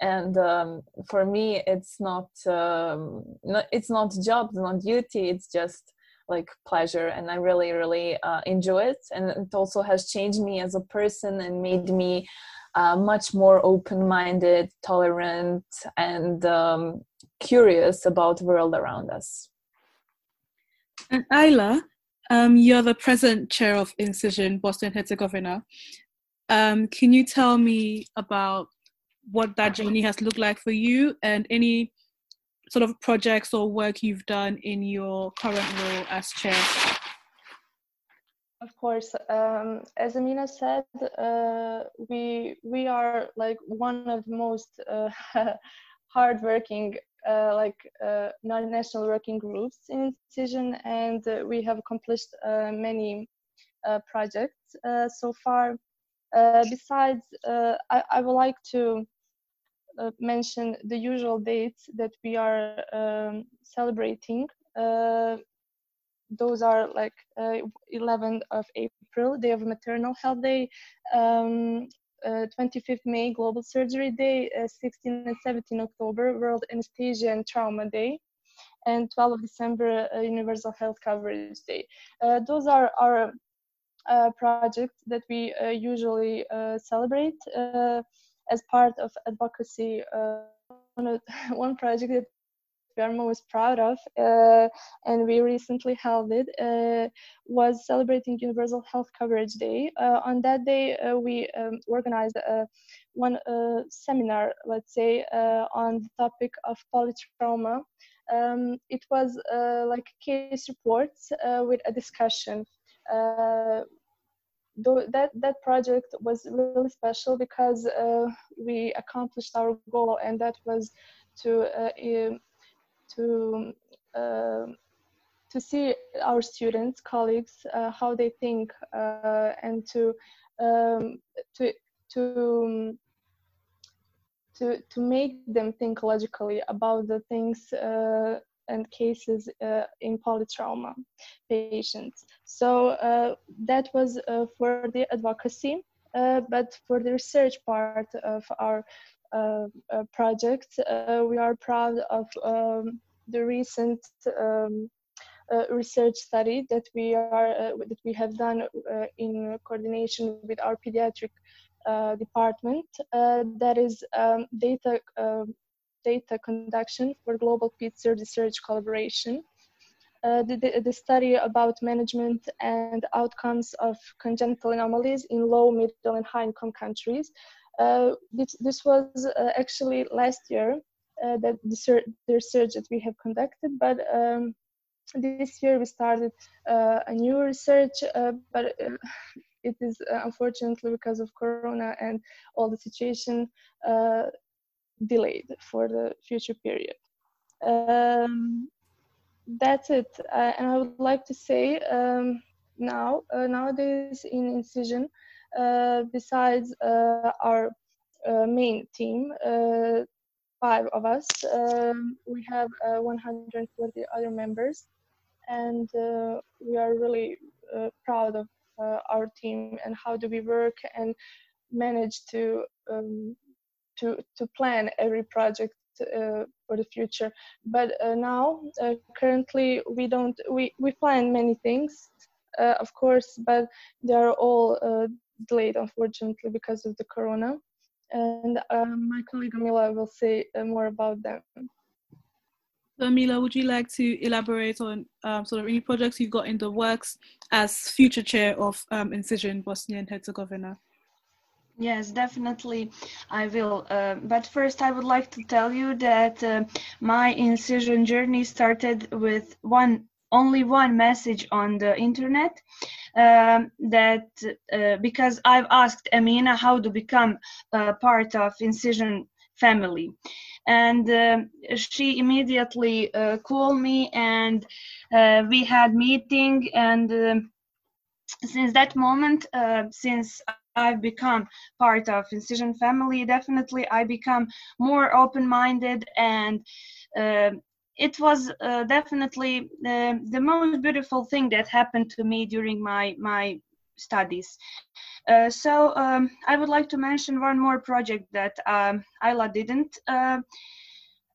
and 0.00 0.36
um, 0.38 0.82
for 1.10 1.24
me 1.26 1.62
it's 1.66 1.96
not, 1.98 2.28
um, 2.46 3.24
not 3.42 3.66
it's 3.72 3.90
not 3.90 4.12
job 4.24 4.50
not 4.52 4.80
duty 4.80 5.28
it's 5.28 5.50
just 5.50 5.92
like 6.28 6.48
pleasure 6.66 7.08
and 7.08 7.30
i 7.30 7.34
really 7.34 7.72
really 7.72 8.16
uh, 8.22 8.40
enjoy 8.46 8.84
it. 8.84 8.98
And 9.14 9.30
it 9.30 9.54
also 9.54 9.82
has 9.82 10.08
changed 10.08 10.40
me 10.40 10.60
as 10.60 10.74
a 10.74 10.80
person 10.80 11.40
and 11.40 11.62
made 11.62 11.88
me 11.88 12.26
uh, 12.74 12.96
much 12.96 13.34
more 13.34 13.64
open-minded 13.64 14.70
tolerant 14.84 15.64
and 15.96 16.44
um, 16.44 17.02
curious 17.40 18.06
about 18.06 18.38
the 18.38 18.44
world 18.44 18.74
around 18.74 19.10
us. 19.10 19.48
And 21.10 21.24
Ayla, 21.32 21.80
um, 22.30 22.56
you're 22.56 22.82
the 22.82 22.94
present 22.94 23.50
chair 23.50 23.76
of 23.76 23.94
incision 23.98 24.60
and 24.82 24.94
herzegovina. 24.94 25.64
Um, 26.48 26.88
can 26.88 27.12
you 27.12 27.24
tell 27.24 27.58
me 27.58 28.06
about 28.16 28.68
what 29.30 29.56
that 29.56 29.74
journey 29.74 30.00
has 30.02 30.20
looked 30.20 30.38
like 30.38 30.58
for 30.58 30.70
you 30.70 31.14
and 31.22 31.46
any 31.50 31.92
sort 32.70 32.82
of 32.82 33.00
projects 33.00 33.54
or 33.54 33.70
work 33.70 34.02
you've 34.02 34.26
done 34.26 34.58
in 34.62 34.82
your 34.82 35.32
current 35.32 35.68
role 35.82 36.04
as 36.10 36.28
chair. 36.30 36.56
Of 38.60 38.74
course, 38.76 39.14
um, 39.30 39.82
as 39.96 40.16
Amina 40.16 40.48
said, 40.48 40.84
uh, 41.16 41.84
we 42.08 42.56
we 42.64 42.88
are 42.88 43.28
like 43.36 43.56
one 43.66 44.08
of 44.08 44.24
the 44.24 44.36
most 44.36 44.80
uh, 44.90 45.10
hardworking 46.08 46.96
uh, 47.28 47.54
like 47.54 47.76
uh, 48.04 48.30
non-national 48.42 49.06
working 49.06 49.38
groups 49.38 49.78
in 49.88 50.14
Incision, 50.30 50.74
and 50.84 51.26
uh, 51.28 51.44
we 51.46 51.62
have 51.62 51.78
accomplished 51.78 52.34
uh, 52.44 52.70
many 52.72 53.28
uh, 53.86 54.00
projects 54.10 54.76
so 55.20 55.32
far. 55.44 55.76
besides, 56.70 57.22
I, 57.46 58.02
I 58.10 58.20
would 58.20 58.32
like 58.44 58.56
to 58.72 59.06
mention 60.20 60.76
the 60.84 60.96
usual 60.96 61.38
dates 61.38 61.88
that 61.96 62.12
we 62.24 62.36
are 62.36 62.76
um, 62.92 63.44
celebrating. 63.62 64.46
Uh, 64.78 65.36
those 66.30 66.62
are 66.62 66.88
like 66.94 67.14
uh, 67.40 67.58
11th 67.92 68.42
of 68.50 68.64
April, 68.76 69.36
Day 69.38 69.50
of 69.52 69.62
Maternal 69.62 70.14
Health 70.22 70.42
Day, 70.42 70.68
um, 71.14 71.88
uh, 72.24 72.46
25th 72.58 73.04
May, 73.06 73.32
Global 73.32 73.62
Surgery 73.62 74.10
Day, 74.10 74.50
uh, 74.58 74.66
16 74.66 75.24
and 75.26 75.36
17 75.42 75.80
October, 75.80 76.38
World 76.38 76.64
Anesthesia 76.72 77.30
and 77.32 77.46
Trauma 77.46 77.88
Day, 77.90 78.18
and 78.86 79.10
12 79.14 79.32
of 79.32 79.40
December, 79.40 80.08
uh, 80.14 80.20
Universal 80.20 80.74
Health 80.78 80.96
Coverage 81.02 81.60
Day. 81.66 81.86
those 82.46 82.66
are 82.66 82.90
our 83.00 83.32
projects 84.38 85.02
that 85.06 85.22
we 85.28 85.54
usually 85.72 86.44
celebrate 86.78 87.38
as 88.50 88.62
part 88.70 88.94
of 88.98 89.10
advocacy, 89.26 90.02
uh, 90.14 90.40
one, 90.94 91.20
one 91.52 91.76
project 91.76 92.12
that 92.12 92.26
we 92.96 93.02
are 93.02 93.12
most 93.12 93.48
proud 93.48 93.78
of, 93.78 93.98
uh, 94.18 94.68
and 95.06 95.26
we 95.26 95.40
recently 95.40 95.94
held 96.02 96.30
it, 96.32 96.48
uh, 96.60 97.08
was 97.46 97.86
celebrating 97.86 98.38
Universal 98.40 98.82
Health 98.90 99.08
Coverage 99.18 99.52
Day. 99.54 99.90
Uh, 100.00 100.20
on 100.24 100.40
that 100.42 100.64
day, 100.64 100.96
uh, 100.96 101.16
we 101.16 101.48
um, 101.58 101.78
organized 101.86 102.36
uh, 102.36 102.64
one 103.14 103.38
seminar, 103.88 104.52
let's 104.66 104.94
say, 104.94 105.24
on 105.74 106.00
the 106.00 106.08
topic 106.18 106.52
of 106.64 106.76
polytrauma. 106.94 107.80
Um, 108.32 108.78
it 108.90 109.04
was 109.10 109.38
like 109.88 110.06
case 110.24 110.68
reports 110.68 111.32
with 111.60 111.80
a 111.86 111.92
discussion 111.92 112.64
that 114.84 115.30
that 115.34 115.60
project 115.62 116.14
was 116.20 116.46
really 116.50 116.88
special 116.88 117.36
because 117.36 117.86
uh, 117.86 118.26
we 118.58 118.92
accomplished 118.96 119.56
our 119.56 119.76
goal, 119.90 120.18
and 120.22 120.38
that 120.40 120.56
was 120.64 120.92
to 121.42 121.62
uh, 121.78 121.90
to 123.14 123.72
uh, 124.14 124.66
to 125.50 125.60
see 125.60 125.94
our 126.22 126.42
students, 126.42 127.00
colleagues, 127.00 127.66
uh, 127.74 127.90
how 127.90 128.14
they 128.14 128.30
think, 128.40 128.72
uh, 128.92 129.52
and 129.62 129.86
to 129.88 130.14
um, 130.60 131.18
to 131.54 131.72
to 132.12 132.96
to 134.56 134.82
to 134.90 135.00
make 135.00 135.40
them 135.46 135.72
think 135.72 136.02
logically 136.02 136.62
about 136.68 137.08
the 137.08 137.20
things 137.28 137.72
and 138.68 138.90
cases 138.90 139.48
uh, 139.62 139.82
in 140.00 140.18
polytrauma 140.18 140.94
patients. 141.48 142.24
So 142.44 142.88
uh, 142.88 143.34
that 143.64 143.88
was 143.94 144.18
uh, 144.28 144.46
for 144.56 144.88
the 144.92 145.06
advocacy, 145.12 145.82
uh, 146.14 146.42
but 146.48 146.78
for 146.86 147.00
the 147.00 147.12
research 147.12 147.54
part 147.66 148.08
of 148.24 148.44
our 148.58 148.84
uh, 149.32 149.66
uh, 149.92 150.04
project, 150.12 150.78
we 151.28 151.36
are 151.36 151.54
proud 151.56 151.98
of 152.10 152.26
um, 152.42 153.00
the 153.28 153.44
recent 153.44 154.00
um, 154.40 154.90
research 155.70 156.16
study 156.16 156.66
that 156.70 156.84
we 156.94 157.14
are 157.14 157.72
that 157.88 157.98
we 158.04 158.12
have 158.12 158.36
done 158.36 158.62
in 159.18 159.58
coordination 159.64 160.38
with 160.42 160.60
our 160.60 160.76
pediatric 160.76 161.30
department. 162.18 162.86
that 163.12 163.76
is 163.76 164.02
um, 164.16 164.46
data 164.58 165.00
um, 165.18 165.54
data 166.04 166.38
conduction 166.44 167.14
for 167.24 167.38
global 167.38 167.72
PaedSurg 167.80 168.18
research 168.18 168.54
collaboration. 168.64 169.42
Uh, 170.24 170.42
the, 170.42 170.82
the, 170.84 170.92
study 170.92 171.34
about 171.36 171.76
management 171.80 172.48
and 172.60 173.06
outcomes 173.14 173.72
of 173.74 173.96
congenital 174.20 174.72
anomalies 174.72 175.24
in 175.30 175.48
low, 175.48 175.70
middle, 175.70 176.16
and 176.16 176.26
high 176.26 176.42
income 176.42 176.72
countries. 176.72 177.30
Uh, 177.78 178.10
this, 178.32 178.56
this, 178.58 178.84
was 178.84 179.28
uh, 179.38 179.50
actually 179.56 180.04
last 180.10 180.40
year 180.50 180.72
uh, 181.24 181.36
that 181.36 181.54
the, 181.62 182.02
the, 182.26 182.34
research 182.34 182.72
that 182.74 182.88
we 182.90 182.98
have 182.98 183.14
conducted, 183.22 183.78
but 183.78 183.98
um, 184.12 184.52
this 185.14 185.62
year 185.62 185.78
we 185.78 185.84
started 185.84 186.32
uh, 186.68 186.98
a 187.06 187.14
new 187.14 187.38
research, 187.38 188.02
uh, 188.16 188.32
but 188.52 188.74
it 189.62 189.76
is 189.80 189.96
unfortunately 190.10 190.90
because 190.90 191.20
of 191.20 191.30
Corona 191.38 191.94
and 192.00 192.20
all 192.56 192.68
the 192.68 192.76
situation 192.76 193.48
delayed 195.06 195.46
for 195.60 195.88
the 195.88 196.12
future 196.26 196.54
period. 196.54 196.94
Um, 197.62 198.68
that's 199.60 199.90
it. 199.90 200.08
Uh, 200.32 200.52
and 200.58 200.66
I 200.66 200.78
would 200.78 200.98
like 200.98 201.24
to 201.26 201.34
say 201.34 201.78
um, 201.80 202.42
now, 202.78 203.22
uh, 203.34 203.46
nowadays 203.46 204.24
in 204.30 204.46
Incision, 204.48 205.08
uh, 205.58 206.02
besides 206.12 206.74
uh, 206.84 207.32
our 207.42 207.70
uh, 208.28 208.46
main 208.46 208.86
team, 208.94 209.32
uh, 209.44 210.00
five 210.60 210.86
of 210.92 211.04
us, 211.04 211.26
um, 211.52 212.16
we 212.26 212.44
have 212.48 212.68
140 212.82 214.04
other 214.16 214.30
members, 214.30 214.86
and 215.48 215.88
we 216.60 216.76
are 216.76 216.94
really 216.94 217.38
proud 218.04 218.36
of 218.36 218.46
our 218.78 219.30
team 219.40 219.78
and 219.84 219.94
how 219.96 220.16
do 220.16 220.28
we 220.28 220.40
work 220.40 220.76
and 220.96 221.14
manage 221.72 222.24
to 222.26 222.64
um, 222.90 223.36
to 224.00 224.16
to 224.36 224.46
plan 224.56 224.90
every 224.98 225.22
project 225.24 225.74
uh, 226.00 226.44
for 226.66 226.76
the 226.76 226.86
future. 226.92 227.32
But 227.64 227.92
uh, 228.02 228.14
now, 228.14 228.60
uh, 228.80 228.94
currently, 229.16 229.82
we 229.90 230.06
don't 230.06 230.38
we 230.50 230.72
we 230.78 230.92
plan 230.92 231.32
many 231.32 231.54
things, 231.62 232.10
uh, 232.58 232.74
of 232.80 232.92
course, 232.94 233.38
but 233.46 233.66
they 234.02 234.14
are 234.14 234.32
all 234.32 234.78
uh, 234.82 235.08
delayed, 235.48 235.76
unfortunately, 235.76 236.50
because 236.50 236.86
of 236.86 236.96
the 236.96 237.04
corona. 237.04 237.56
And 238.10 238.58
um, 238.70 239.08
my 239.08 239.22
colleague 239.30 239.52
Amila 239.54 239.94
will 239.94 240.06
say 240.06 240.46
uh, 240.56 240.64
more 240.64 240.86
about 240.86 241.22
them. 241.22 241.42
So, 242.98 243.06
Amila, 243.06 243.40
would 243.40 243.54
you 243.54 243.62
like 243.62 243.88
to 243.92 244.24
elaborate 244.26 244.80
on 244.80 245.06
um, 245.22 245.44
sort 245.44 245.60
of 245.60 245.68
any 245.68 245.80
projects 245.80 246.18
you've 246.18 246.30
got 246.30 246.48
in 246.48 246.58
the 246.58 246.70
works 246.70 247.16
as 247.52 247.76
future 247.78 248.22
chair 248.22 248.58
of 248.58 248.84
um, 248.90 249.12
Incision 249.12 249.62
Bosnia 249.62 249.98
and 249.98 250.10
Herzegovina? 250.10 250.78
Yes, 251.78 252.10
definitely, 252.10 252.90
I 253.30 253.46
will. 253.48 253.86
Uh, 253.90 254.16
but 254.16 254.46
first, 254.46 254.82
I 254.82 254.90
would 254.90 255.04
like 255.04 255.30
to 255.32 255.42
tell 255.42 255.72
you 255.72 255.94
that 255.96 256.42
uh, 256.42 256.64
my 257.00 257.28
incision 257.30 258.04
journey 258.04 258.44
started 258.44 259.12
with 259.12 259.56
one 259.62 260.08
only 260.32 260.62
one 260.64 260.96
message 260.96 261.46
on 261.50 261.78
the 261.78 261.96
internet 261.98 262.60
um, 263.16 263.70
that 263.78 264.28
uh, 264.72 264.96
because 265.00 265.40
I've 265.44 265.66
asked 265.70 266.08
Amina 266.12 266.56
how 266.56 266.80
to 266.80 266.90
become 266.90 267.38
part 268.00 268.34
of 268.34 268.52
incision 268.60 269.28
family 269.56 270.10
and 270.66 271.08
uh, 271.10 271.38
she 271.76 272.18
immediately 272.18 273.12
uh, 273.14 273.38
called 273.38 273.80
me 273.80 274.10
and 274.12 274.66
uh, 275.14 275.44
we 275.48 275.64
had 275.64 275.94
meeting 275.94 276.68
and 276.74 277.10
um, 277.12 277.50
since 278.44 278.72
that 278.74 278.96
moment 278.96 279.46
since 279.90 280.42
I've 280.78 281.02
become 281.02 281.42
part 281.78 282.08
of 282.08 282.24
Incision 282.32 282.74
family, 282.74 283.24
definitely 283.24 283.84
I 283.90 284.04
become 284.04 284.46
more 284.78 285.06
open-minded 285.22 286.00
and 286.16 286.56
uh, 287.22 287.50
it 287.96 288.18
was 288.20 288.50
uh, 288.60 288.84
definitely 288.84 289.54
uh, 289.86 290.14
the 290.34 290.40
most 290.40 290.82
beautiful 290.82 291.24
thing 291.24 291.48
that 291.50 291.68
happened 291.68 292.10
to 292.16 292.24
me 292.24 292.46
during 292.46 292.78
my 292.92 293.04
my 293.30 293.60
studies. 293.96 294.58
Uh, 295.28 295.50
so 295.50 295.72
um, 295.96 296.30
I 296.46 296.56
would 296.56 296.68
like 296.68 296.88
to 296.90 296.96
mention 296.96 297.40
one 297.40 297.58
more 297.58 297.80
project 297.80 298.24
that 298.32 298.54
um, 298.66 299.04
Ayla 299.22 299.52
didn't 299.52 299.92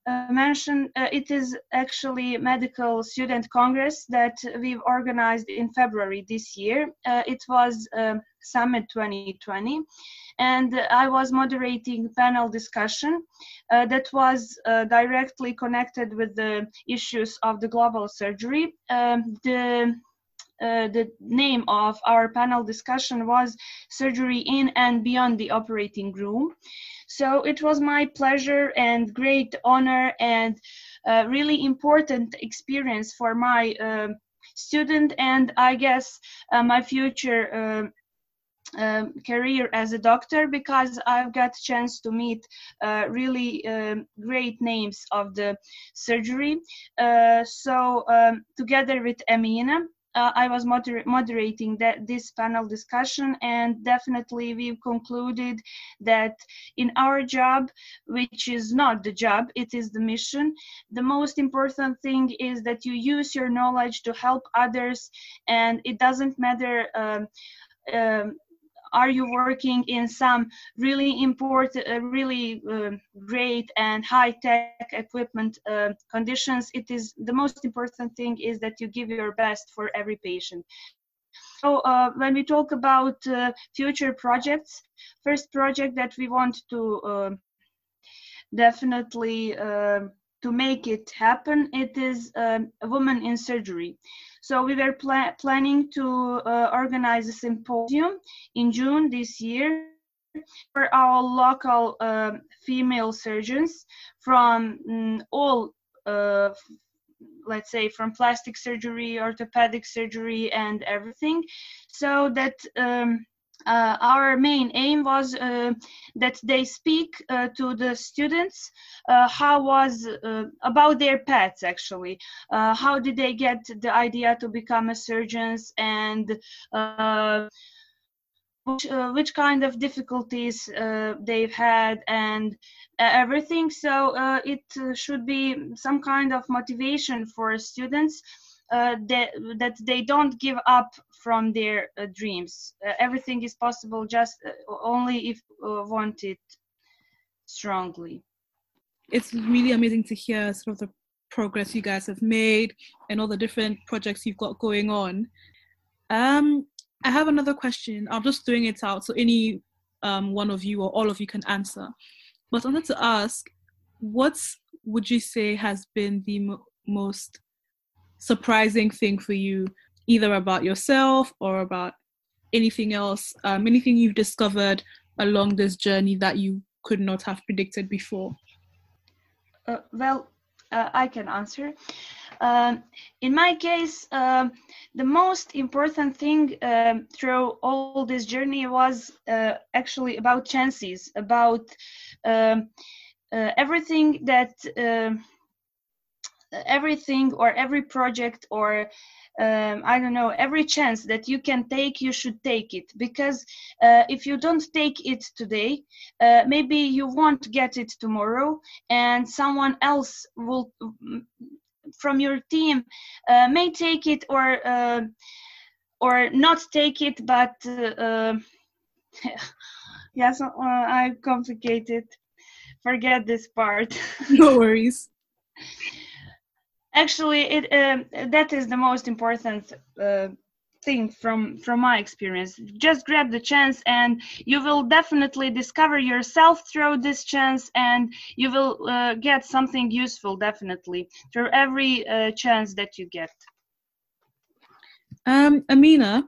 uh, 0.05 0.27
mention. 0.29 0.89
Uh, 0.95 1.07
it 1.11 1.31
is 1.31 1.57
actually 1.71 2.37
medical 2.37 3.03
student 3.03 3.49
congress 3.49 4.05
that 4.09 4.35
we've 4.59 4.81
organized 4.85 5.49
in 5.49 5.69
February 5.73 6.25
this 6.27 6.57
year. 6.57 6.89
Uh, 7.05 7.23
it 7.27 7.43
was 7.47 7.87
um, 7.95 8.21
Summit 8.41 8.85
2020 8.93 9.81
and 10.39 10.79
I 10.89 11.07
was 11.09 11.31
moderating 11.31 12.09
panel 12.17 12.49
discussion 12.49 13.23
uh, 13.71 13.85
that 13.85 14.07
was 14.11 14.59
uh, 14.65 14.85
directly 14.85 15.53
connected 15.53 16.13
with 16.13 16.35
the 16.35 16.67
issues 16.87 17.37
of 17.43 17.59
the 17.59 17.67
global 17.67 18.07
surgery. 18.07 18.73
Um, 18.89 19.35
the 19.43 19.95
uh, 20.61 20.87
the 20.87 21.11
name 21.19 21.63
of 21.67 21.99
our 22.05 22.29
panel 22.29 22.63
discussion 22.63 23.25
was 23.25 23.57
surgery 23.89 24.39
in 24.39 24.69
and 24.75 25.03
beyond 25.03 25.37
the 25.37 25.51
operating 25.51 26.11
room 26.13 26.53
so 27.17 27.41
it 27.43 27.61
was 27.61 27.79
my 27.79 28.05
pleasure 28.15 28.71
and 28.75 29.13
great 29.13 29.55
honor 29.63 30.13
and 30.19 30.57
uh, 31.07 31.25
really 31.27 31.63
important 31.63 32.35
experience 32.39 33.13
for 33.13 33.35
my 33.35 33.73
uh, 33.79 34.07
student 34.55 35.13
and 35.17 35.53
i 35.57 35.75
guess 35.75 36.19
uh, 36.53 36.63
my 36.63 36.81
future 36.81 37.43
um, 37.55 37.93
um, 38.77 39.13
career 39.25 39.69
as 39.73 39.93
a 39.93 39.97
doctor 39.97 40.47
because 40.47 40.99
I've 41.05 41.33
got 41.33 41.53
chance 41.53 41.99
to 42.01 42.11
meet 42.11 42.45
uh, 42.81 43.05
really 43.09 43.65
um, 43.67 44.07
great 44.19 44.57
names 44.61 45.05
of 45.11 45.35
the 45.35 45.55
surgery. 45.93 46.59
Uh, 46.97 47.43
so 47.43 48.03
um, 48.07 48.43
together 48.57 49.03
with 49.03 49.21
Amina, 49.29 49.81
uh, 50.15 50.31
I 50.35 50.47
was 50.47 50.65
moder 50.65 51.03
moderating 51.05 51.77
that 51.77 52.07
this 52.07 52.31
panel 52.31 52.67
discussion, 52.67 53.35
and 53.41 53.83
definitely 53.83 54.53
we've 54.53 54.81
concluded 54.81 55.59
that 56.01 56.35
in 56.77 56.91
our 56.95 57.23
job, 57.23 57.69
which 58.05 58.47
is 58.47 58.73
not 58.73 59.03
the 59.03 59.11
job, 59.11 59.47
it 59.55 59.73
is 59.73 59.91
the 59.91 59.99
mission. 59.99 60.53
The 60.91 61.01
most 61.01 61.37
important 61.39 61.97
thing 62.01 62.29
is 62.39 62.61
that 62.63 62.85
you 62.85 62.93
use 62.93 63.33
your 63.33 63.49
knowledge 63.49 64.03
to 64.03 64.13
help 64.13 64.43
others, 64.55 65.09
and 65.47 65.81
it 65.83 65.97
doesn't 65.99 66.37
matter. 66.37 66.87
Um, 66.95 67.27
um, 67.91 68.37
are 68.93 69.09
you 69.09 69.29
working 69.31 69.83
in 69.87 70.07
some 70.07 70.49
really 70.77 71.21
important, 71.23 71.87
uh, 71.87 71.99
really 72.01 72.61
uh, 72.71 72.91
great 73.25 73.69
and 73.77 74.05
high-tech 74.05 74.89
equipment 74.93 75.57
uh, 75.69 75.89
conditions? 76.11 76.69
It 76.73 76.89
is 76.89 77.13
the 77.17 77.33
most 77.33 77.65
important 77.65 78.15
thing 78.15 78.37
is 78.39 78.59
that 78.59 78.79
you 78.79 78.87
give 78.87 79.09
your 79.09 79.33
best 79.33 79.71
for 79.75 79.89
every 79.95 80.19
patient. 80.23 80.65
So 81.59 81.79
uh, 81.79 82.11
when 82.15 82.33
we 82.33 82.43
talk 82.43 82.71
about 82.71 83.25
uh, 83.27 83.51
future 83.75 84.13
projects, 84.13 84.81
first 85.23 85.51
project 85.51 85.95
that 85.95 86.13
we 86.17 86.27
want 86.27 86.57
to 86.69 87.01
uh, 87.01 87.29
definitely 88.55 89.55
to 90.43 90.51
make 90.51 90.87
it 90.87 91.09
happen, 91.17 91.69
it 91.73 91.97
is 91.97 92.31
a 92.35 92.61
woman 92.83 93.25
in 93.25 93.37
surgery. 93.37 93.97
So 94.41 94.63
we 94.63 94.75
were 94.75 94.93
pla 94.93 95.31
planning 95.39 95.89
to 95.91 96.41
uh, 96.45 96.69
organize 96.73 97.27
a 97.29 97.33
symposium 97.33 98.19
in 98.55 98.71
June 98.71 99.09
this 99.09 99.39
year 99.39 99.87
for 100.73 100.93
our 100.93 101.23
local 101.23 101.95
uh, 101.99 102.31
female 102.65 103.11
surgeons 103.13 103.85
from 104.19 104.79
um, 104.89 105.23
all 105.31 105.73
uh, 106.05 106.49
let's 107.45 107.71
say 107.71 107.87
from 107.89 108.11
plastic 108.11 108.57
surgery 108.57 109.19
orthopedic 109.19 109.85
surgery 109.85 110.51
and 110.51 110.83
everything 110.83 111.41
so 111.87 112.29
that 112.33 112.55
um, 112.77 113.25
uh, 113.65 113.97
our 114.01 114.37
main 114.37 114.71
aim 114.73 115.03
was 115.03 115.35
uh, 115.35 115.73
that 116.15 116.39
they 116.43 116.63
speak 116.63 117.23
uh, 117.29 117.47
to 117.57 117.75
the 117.75 117.95
students 117.95 118.71
uh, 119.09 119.27
how 119.27 119.61
was 119.61 120.07
uh, 120.07 120.45
about 120.61 120.99
their 120.99 121.19
pets 121.19 121.63
actually. 121.63 122.19
Uh, 122.51 122.73
how 122.73 122.99
did 122.99 123.15
they 123.15 123.33
get 123.33 123.59
the 123.79 123.93
idea 123.93 124.37
to 124.39 124.47
become 124.47 124.89
a 124.89 124.95
surgeons 124.95 125.73
and 125.77 126.39
which, 128.65 128.85
which 129.13 129.33
kind 129.33 129.63
of 129.63 129.79
difficulties 129.79 130.69
they've 131.19 131.53
had 131.53 131.99
and 132.07 132.55
everything. 132.97 133.69
So 133.69 134.13
it 134.45 134.63
should 134.97 135.25
be 135.25 135.75
some 135.75 136.01
kind 136.01 136.33
of 136.33 136.43
motivation 136.47 137.25
for 137.25 137.57
students 137.57 138.21
uh, 138.73 138.95
that 139.07 139.29
that 139.59 139.75
they 139.83 140.01
don't 140.01 140.39
give 140.39 140.57
up 140.65 140.91
from 141.23 141.53
their 141.53 141.89
uh, 141.97 142.07
dreams. 142.13 142.73
Uh, 142.85 142.93
everything 142.99 143.43
is 143.43 143.53
possible 143.53 144.05
just 144.05 144.35
uh, 144.45 144.75
only 144.81 145.29
if 145.29 145.39
uh, 145.63 145.83
wanted 145.85 146.37
strongly. 147.45 148.23
It's 149.11 149.33
really 149.33 149.73
amazing 149.73 150.05
to 150.05 150.15
hear 150.15 150.53
sort 150.53 150.73
of 150.73 150.79
the 150.79 150.89
progress 151.29 151.75
you 151.75 151.81
guys 151.81 152.07
have 152.07 152.21
made 152.21 152.75
and 153.09 153.21
all 153.21 153.27
the 153.27 153.37
different 153.37 153.77
projects 153.85 154.25
you've 154.25 154.37
got 154.37 154.57
going 154.59 154.89
on. 154.89 155.27
Um, 156.09 156.65
I 157.03 157.11
have 157.11 157.27
another 157.27 157.53
question. 157.53 158.07
I'm 158.09 158.23
just 158.23 158.45
throwing 158.45 158.65
it 158.65 158.83
out 158.83 159.03
so 159.05 159.13
any 159.15 159.61
um, 160.01 160.33
one 160.33 160.49
of 160.49 160.63
you 160.63 160.81
or 160.81 160.89
all 160.89 161.09
of 161.11 161.19
you 161.19 161.27
can 161.27 161.41
answer. 161.47 161.87
But 162.49 162.65
I 162.65 162.69
wanted 162.69 162.85
to 162.85 163.03
ask, 163.03 163.45
what 163.99 164.37
would 164.85 165.09
you 165.09 165.19
say 165.19 165.55
has 165.55 165.85
been 165.93 166.23
the 166.25 166.39
mo- 166.39 166.65
most 166.87 167.39
surprising 168.23 168.89
thing 168.89 169.19
for 169.19 169.33
you, 169.33 169.67
either 170.07 170.35
about 170.35 170.63
yourself 170.63 171.33
or 171.39 171.59
about 171.59 171.93
anything 172.53 172.93
else, 172.93 173.33
um, 173.43 173.67
anything 173.67 173.97
you've 173.97 174.15
discovered 174.15 174.81
along 175.19 175.55
this 175.55 175.75
journey 175.75 176.15
that 176.15 176.37
you 176.37 176.61
could 176.83 176.99
not 176.99 177.21
have 177.23 177.41
predicted 177.45 177.89
before? 177.89 178.35
Uh, 179.67 179.77
well, 179.91 180.27
uh, 180.71 180.89
I 180.93 181.07
can 181.07 181.27
answer. 181.27 181.73
Um, 182.41 182.83
in 183.21 183.33
my 183.35 183.55
case, 183.55 184.07
um, 184.11 184.51
the 184.95 185.03
most 185.03 185.55
important 185.55 186.17
thing 186.17 186.57
um, 186.61 187.07
through 187.13 187.57
all 187.61 188.05
this 188.05 188.25
journey 188.25 188.67
was 188.67 189.11
uh, 189.27 189.53
actually 189.73 190.17
about 190.17 190.45
chances, 190.45 191.11
about 191.15 191.65
um, 192.25 192.69
uh, 193.31 193.51
everything 193.57 194.25
that 194.25 194.53
um, 194.77 195.23
everything 196.65 197.33
or 197.33 197.51
every 197.53 197.81
project 197.81 198.45
or 198.51 198.89
um, 199.39 199.81
I 199.83 199.97
don't 199.99 200.13
know, 200.13 200.29
every 200.29 200.63
chance 200.63 201.05
that 201.05 201.27
you 201.27 201.39
can 201.39 201.67
take, 201.67 202.01
you 202.01 202.11
should 202.11 202.41
take 202.43 202.73
it. 202.73 202.91
Because 202.97 203.43
uh, 203.81 204.03
if 204.07 204.27
you 204.27 204.37
don't 204.37 204.63
take 204.73 205.05
it 205.05 205.23
today, 205.35 205.81
uh, 206.21 206.43
maybe 206.47 206.77
you 206.77 207.07
won't 207.07 207.49
get 207.51 207.77
it 207.77 207.91
tomorrow, 207.99 208.59
and 208.89 209.27
someone 209.27 209.77
else 209.81 210.25
will 210.37 210.71
from 211.97 212.19
your 212.19 212.39
team 212.49 212.83
uh, 213.29 213.47
may 213.47 213.71
take 213.71 214.07
it 214.07 214.23
or 214.29 214.65
uh, 214.67 215.01
or 215.99 216.29
not 216.29 216.59
take 216.71 217.01
it, 217.01 217.25
but 217.25 217.55
uh, 217.65 218.35
yes, 220.13 220.41
uh, 220.41 220.49
I 220.57 221.13
complicated. 221.23 222.03
Forget 222.83 223.25
this 223.25 223.47
part. 223.47 223.97
no 224.29 224.57
worries. 224.57 225.09
Actually, 226.95 227.41
it 227.41 227.73
uh, 227.73 228.03
that 228.27 228.53
is 228.53 228.67
the 228.67 228.77
most 228.77 229.07
important 229.07 229.73
uh, 230.01 230.27
thing 230.83 231.09
from 231.09 231.57
from 231.57 231.79
my 231.79 231.97
experience. 231.97 232.59
Just 232.77 233.05
grab 233.05 233.31
the 233.31 233.39
chance 233.39 233.81
and 233.85 234.21
you 234.45 234.63
will 234.63 234.83
definitely 234.83 235.49
discover 235.49 235.97
yourself 235.97 236.63
through 236.71 236.97
this 236.97 237.23
chance 237.23 237.71
and 237.75 238.13
you 238.35 238.51
will 238.51 238.77
uh, 238.87 239.15
get 239.15 239.45
something 239.45 239.89
useful 239.89 240.35
definitely 240.35 241.09
through 241.31 241.49
every 241.51 242.07
uh, 242.07 242.31
chance 242.31 242.73
that 242.75 242.97
you 242.97 243.07
get. 243.09 243.31
Um, 245.25 245.63
amina 245.69 246.27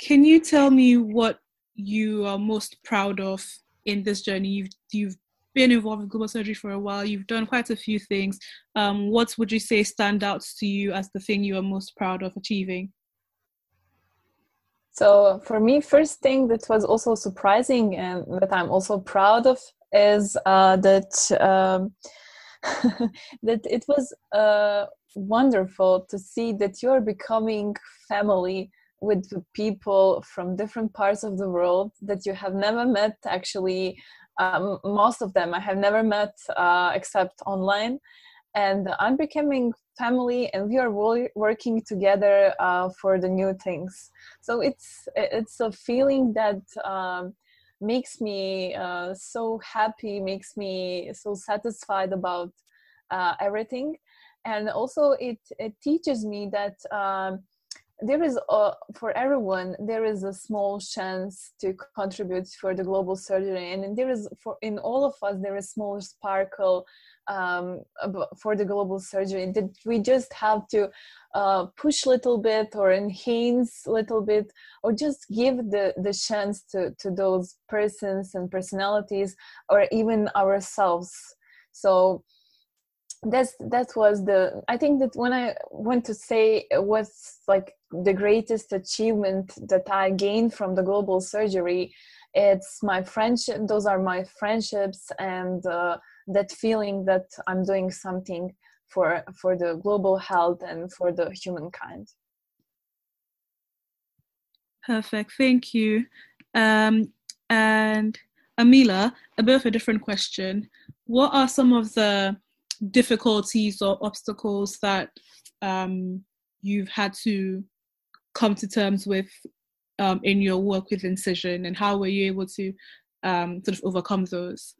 can 0.00 0.24
you 0.24 0.40
tell 0.40 0.70
me 0.70 0.96
what 0.96 1.40
you 1.74 2.24
are 2.24 2.38
most 2.38 2.82
proud 2.84 3.20
of 3.20 3.46
in 3.84 4.02
this 4.02 4.22
journey 4.22 4.48
you've 4.48 4.74
you've 4.92 5.16
been 5.54 5.72
involved 5.72 6.02
with 6.02 6.10
global 6.10 6.28
surgery 6.28 6.54
for 6.54 6.70
a 6.70 6.78
while 6.78 7.04
you've 7.04 7.26
done 7.26 7.46
quite 7.46 7.70
a 7.70 7.76
few 7.76 7.98
things 7.98 8.38
um, 8.76 9.10
what 9.10 9.34
would 9.38 9.50
you 9.50 9.60
say 9.60 9.82
stand 9.82 10.22
out 10.22 10.42
to 10.58 10.66
you 10.66 10.92
as 10.92 11.10
the 11.12 11.20
thing 11.20 11.42
you 11.42 11.56
are 11.56 11.62
most 11.62 11.96
proud 11.96 12.22
of 12.22 12.36
achieving? 12.36 12.92
So 14.92 15.40
for 15.44 15.60
me, 15.60 15.80
first 15.80 16.20
thing 16.20 16.48
that 16.48 16.68
was 16.68 16.84
also 16.84 17.14
surprising 17.14 17.96
and 17.96 18.24
that 18.40 18.52
I'm 18.52 18.70
also 18.70 18.98
proud 18.98 19.46
of 19.46 19.58
is 19.92 20.36
uh, 20.46 20.76
that 20.76 21.12
um, 21.40 21.92
that 23.42 23.60
it 23.64 23.84
was 23.88 24.14
uh, 24.32 24.86
wonderful 25.14 26.06
to 26.10 26.18
see 26.18 26.52
that 26.54 26.82
you're 26.82 27.00
becoming 27.00 27.74
family 28.08 28.70
with 29.00 29.32
people 29.54 30.22
from 30.26 30.56
different 30.56 30.92
parts 30.92 31.22
of 31.24 31.38
the 31.38 31.48
world 31.48 31.92
that 32.02 32.26
you 32.26 32.34
have 32.34 32.54
never 32.54 32.84
met 32.84 33.16
actually 33.24 33.98
um, 34.38 34.78
most 34.84 35.22
of 35.22 35.32
them 35.34 35.54
i 35.54 35.60
have 35.60 35.76
never 35.76 36.02
met 36.02 36.34
uh, 36.56 36.90
except 36.94 37.42
online. 37.46 37.98
And 38.54 38.88
i'm 38.98 39.16
becoming 39.16 39.72
family 40.00 40.52
and 40.52 40.68
we 40.68 40.78
are 40.78 40.90
working 41.46 41.82
together 41.92 42.54
uh, 42.58 42.88
for 43.00 43.20
the 43.20 43.28
new 43.28 43.52
things. 43.62 44.10
So 44.40 44.60
it's 44.68 44.88
it's 45.14 45.60
a 45.60 45.70
feeling 45.70 46.32
that 46.34 46.62
um, 46.84 47.34
makes 47.80 48.20
me 48.20 48.74
uh, 48.74 49.14
so 49.14 49.60
happy 49.76 50.20
makes 50.20 50.56
me 50.56 51.12
so 51.22 51.34
satisfied 51.34 52.12
about 52.12 52.52
uh, 53.10 53.34
everything. 53.40 53.96
And 54.44 54.68
also 54.70 55.12
it 55.28 55.40
it 55.58 55.74
teaches 55.88 56.24
me 56.24 56.40
that 56.58 56.76
um, 57.00 57.32
there 58.02 58.22
is 58.22 58.38
a, 58.48 58.72
for 58.94 59.16
everyone 59.16 59.76
there 59.78 60.04
is 60.04 60.22
a 60.24 60.32
small 60.32 60.80
chance 60.80 61.52
to 61.60 61.74
contribute 61.94 62.48
for 62.60 62.74
the 62.74 62.84
global 62.84 63.16
surgery. 63.16 63.72
And 63.72 63.96
there 63.96 64.10
is 64.10 64.28
for 64.42 64.56
in 64.62 64.78
all 64.78 65.04
of 65.04 65.14
us 65.22 65.40
there 65.42 65.56
is 65.56 65.70
small 65.70 66.00
sparkle 66.00 66.86
um, 67.28 67.80
for 68.40 68.56
the 68.56 68.64
global 68.64 68.98
surgery. 68.98 69.50
That 69.52 69.70
we 69.84 69.98
just 69.98 70.32
have 70.32 70.66
to 70.68 70.90
uh, 71.34 71.66
push 71.76 72.06
a 72.06 72.08
little 72.08 72.38
bit 72.38 72.68
or 72.74 72.92
enhance 72.92 73.86
a 73.86 73.92
little 73.92 74.22
bit 74.22 74.50
or 74.82 74.92
just 74.92 75.26
give 75.28 75.56
the, 75.70 75.94
the 75.96 76.12
chance 76.12 76.62
to, 76.72 76.94
to 76.98 77.10
those 77.10 77.56
persons 77.68 78.34
and 78.34 78.50
personalities 78.50 79.36
or 79.68 79.86
even 79.92 80.28
ourselves. 80.34 81.12
So 81.72 82.24
that's 83.24 83.54
that 83.60 83.88
was 83.96 84.24
the 84.24 84.62
i 84.68 84.76
think 84.76 84.98
that 84.98 85.14
when 85.14 85.32
i 85.32 85.54
want 85.70 86.04
to 86.04 86.14
say 86.14 86.64
what's 86.72 87.40
like 87.46 87.74
the 88.04 88.14
greatest 88.14 88.72
achievement 88.72 89.52
that 89.68 89.90
i 89.90 90.10
gained 90.10 90.54
from 90.54 90.74
the 90.74 90.82
global 90.82 91.20
surgery 91.20 91.94
it's 92.32 92.82
my 92.82 93.02
friendship 93.02 93.58
those 93.66 93.84
are 93.84 93.98
my 93.98 94.24
friendships 94.38 95.10
and 95.18 95.66
uh, 95.66 95.98
that 96.26 96.50
feeling 96.50 97.04
that 97.04 97.26
i'm 97.46 97.62
doing 97.62 97.90
something 97.90 98.54
for 98.90 99.22
for 99.34 99.56
the 99.56 99.74
global 99.76 100.18
health 100.18 100.62
and 100.62 100.92
for 100.92 101.12
the 101.12 101.30
humankind. 101.30 102.08
Perfect. 104.84 105.32
Thank 105.38 105.72
you. 105.72 106.06
Um, 106.54 107.12
and 107.48 108.18
amila 108.58 109.12
a 109.38 109.42
bit 109.42 109.56
of 109.56 109.66
a 109.66 109.70
different 109.70 110.02
question. 110.02 110.68
What 111.06 111.32
are 111.32 111.48
some 111.48 111.72
of 111.72 111.94
the 111.94 112.36
difficulties 112.90 113.82
or 113.82 113.98
obstacles 114.02 114.78
that 114.82 115.10
um, 115.62 116.22
you've 116.62 116.88
had 116.88 117.12
to 117.22 117.62
come 118.34 118.54
to 118.54 118.68
terms 118.68 119.06
with 119.06 119.28
um, 119.98 120.20
in 120.22 120.40
your 120.40 120.58
work 120.58 120.90
with 120.90 121.04
incision 121.04 121.66
and 121.66 121.76
how 121.76 121.98
were 121.98 122.06
you 122.06 122.26
able 122.26 122.46
to 122.46 122.72
um, 123.22 123.62
sort 123.64 123.78
of 123.78 123.84
overcome 123.84 124.24
those? 124.24 124.74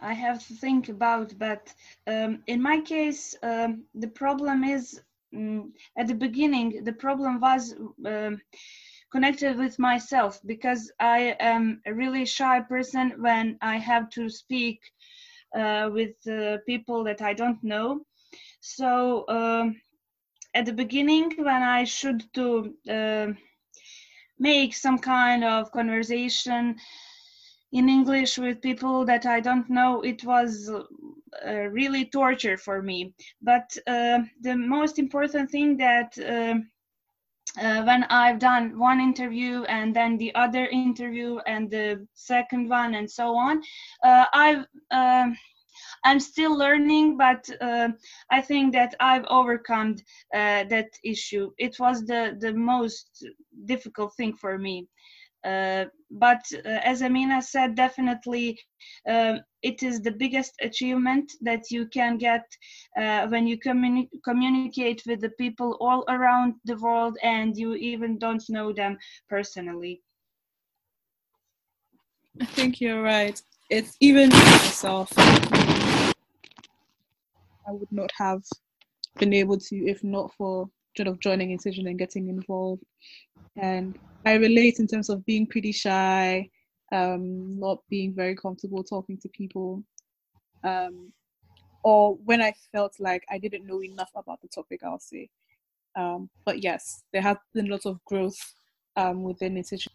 I 0.00 0.12
have 0.12 0.46
to 0.48 0.54
think 0.54 0.88
about, 0.88 1.32
but 1.38 1.72
um, 2.06 2.42
in 2.46 2.60
my 2.60 2.80
case, 2.80 3.36
um, 3.42 3.84
the 3.94 4.08
problem 4.08 4.64
is 4.64 5.00
um, 5.34 5.72
at 5.96 6.06
the 6.06 6.14
beginning, 6.14 6.84
the 6.84 6.92
problem 6.92 7.40
was 7.40 7.74
um, 8.04 8.40
connected 9.10 9.56
with 9.56 9.78
myself 9.78 10.40
because 10.46 10.90
I 11.00 11.36
am 11.40 11.80
a 11.86 11.94
really 11.94 12.24
shy 12.24 12.60
person 12.60 13.14
when 13.18 13.56
I 13.62 13.78
have 13.78 14.10
to 14.10 14.28
speak 14.28 14.80
with 15.92 16.16
uh, 16.28 16.58
people 16.66 17.04
that 17.04 17.22
I 17.22 17.32
don't 17.34 17.62
know. 17.62 18.00
So 18.60 19.24
um, 19.28 19.80
at 20.54 20.66
the 20.66 20.72
beginning, 20.72 21.32
when 21.36 21.62
I 21.62 21.84
should 21.84 22.24
to 22.34 22.74
uh, 22.88 23.32
make 24.38 24.74
some 24.74 24.98
kind 24.98 25.44
of 25.44 25.70
conversation, 25.70 26.76
in 27.74 27.88
English 27.88 28.38
with 28.38 28.62
people 28.62 29.04
that 29.04 29.26
I 29.26 29.40
don't 29.40 29.68
know, 29.68 30.00
it 30.02 30.24
was 30.24 30.70
uh, 30.70 31.52
really 31.52 32.04
torture 32.04 32.56
for 32.56 32.80
me. 32.80 33.12
But 33.42 33.76
uh, 33.88 34.20
the 34.40 34.56
most 34.56 34.98
important 35.00 35.50
thing 35.50 35.76
that 35.78 36.16
uh, 36.18 36.60
uh 37.60 37.82
when 37.84 38.04
I've 38.04 38.38
done 38.38 38.78
one 38.78 39.00
interview 39.00 39.62
and 39.64 39.94
then 39.94 40.18
the 40.18 40.34
other 40.34 40.66
interview 40.66 41.38
and 41.46 41.70
the 41.70 42.06
second 42.14 42.68
one 42.68 42.94
and 42.94 43.10
so 43.10 43.34
on, 43.34 43.62
uh, 44.02 44.24
I've 44.32 44.64
um, 44.90 45.36
I'm 46.04 46.20
still 46.20 46.56
learning, 46.56 47.16
but 47.16 47.48
uh, 47.60 47.88
I 48.30 48.40
think 48.40 48.72
that 48.74 48.94
I've 49.00 49.24
overcome 49.28 49.96
that 50.32 50.90
issue. 51.02 51.50
It 51.58 51.76
was 51.78 52.04
the 52.06 52.36
the 52.40 52.52
most 52.52 53.24
difficult 53.66 54.14
thing 54.16 54.36
for 54.36 54.58
me. 54.58 54.86
Uh, 55.44 55.84
but 56.10 56.42
uh, 56.64 56.80
as 56.82 57.02
Amina 57.02 57.42
said, 57.42 57.74
definitely 57.74 58.58
uh, 59.08 59.36
it 59.62 59.82
is 59.82 60.00
the 60.00 60.10
biggest 60.10 60.52
achievement 60.62 61.32
that 61.42 61.70
you 61.70 61.86
can 61.88 62.16
get 62.16 62.44
uh, 62.98 63.26
when 63.28 63.46
you 63.46 63.58
communi- 63.58 64.08
communicate 64.24 65.02
with 65.06 65.20
the 65.20 65.30
people 65.30 65.76
all 65.80 66.04
around 66.08 66.54
the 66.64 66.76
world 66.76 67.16
and 67.22 67.56
you 67.56 67.74
even 67.74 68.18
don't 68.18 68.44
know 68.48 68.72
them 68.72 68.96
personally. 69.28 70.02
I 72.40 72.46
think 72.46 72.80
you're 72.80 73.02
right. 73.02 73.40
It's 73.70 73.96
even 74.00 74.28
myself. 74.30 75.12
I 77.66 77.72
would 77.72 77.92
not 77.92 78.10
have 78.16 78.42
been 79.18 79.32
able 79.32 79.58
to 79.58 79.76
if 79.86 80.02
not 80.04 80.32
for 80.34 80.68
sort 80.96 81.08
of 81.08 81.20
joining 81.20 81.50
incision 81.50 81.86
and 81.86 81.98
getting 81.98 82.28
involved. 82.28 82.82
And 83.56 83.98
I 84.26 84.34
relate 84.34 84.78
in 84.78 84.86
terms 84.86 85.08
of 85.08 85.24
being 85.24 85.46
pretty 85.46 85.72
shy, 85.72 86.48
um, 86.92 87.58
not 87.58 87.78
being 87.88 88.14
very 88.14 88.34
comfortable 88.34 88.82
talking 88.82 89.18
to 89.18 89.28
people, 89.28 89.82
um, 90.64 91.12
or 91.82 92.14
when 92.24 92.40
I 92.40 92.54
felt 92.72 92.94
like 92.98 93.24
I 93.30 93.38
didn't 93.38 93.66
know 93.66 93.82
enough 93.82 94.10
about 94.14 94.40
the 94.40 94.48
topic, 94.48 94.80
I'll 94.82 94.98
say. 94.98 95.28
Um, 95.96 96.30
but 96.44 96.62
yes, 96.62 97.04
there 97.12 97.22
has 97.22 97.36
been 97.52 97.68
lots 97.68 97.86
of 97.86 98.02
growth 98.04 98.38
um, 98.96 99.22
within 99.22 99.56
Incision. 99.56 99.92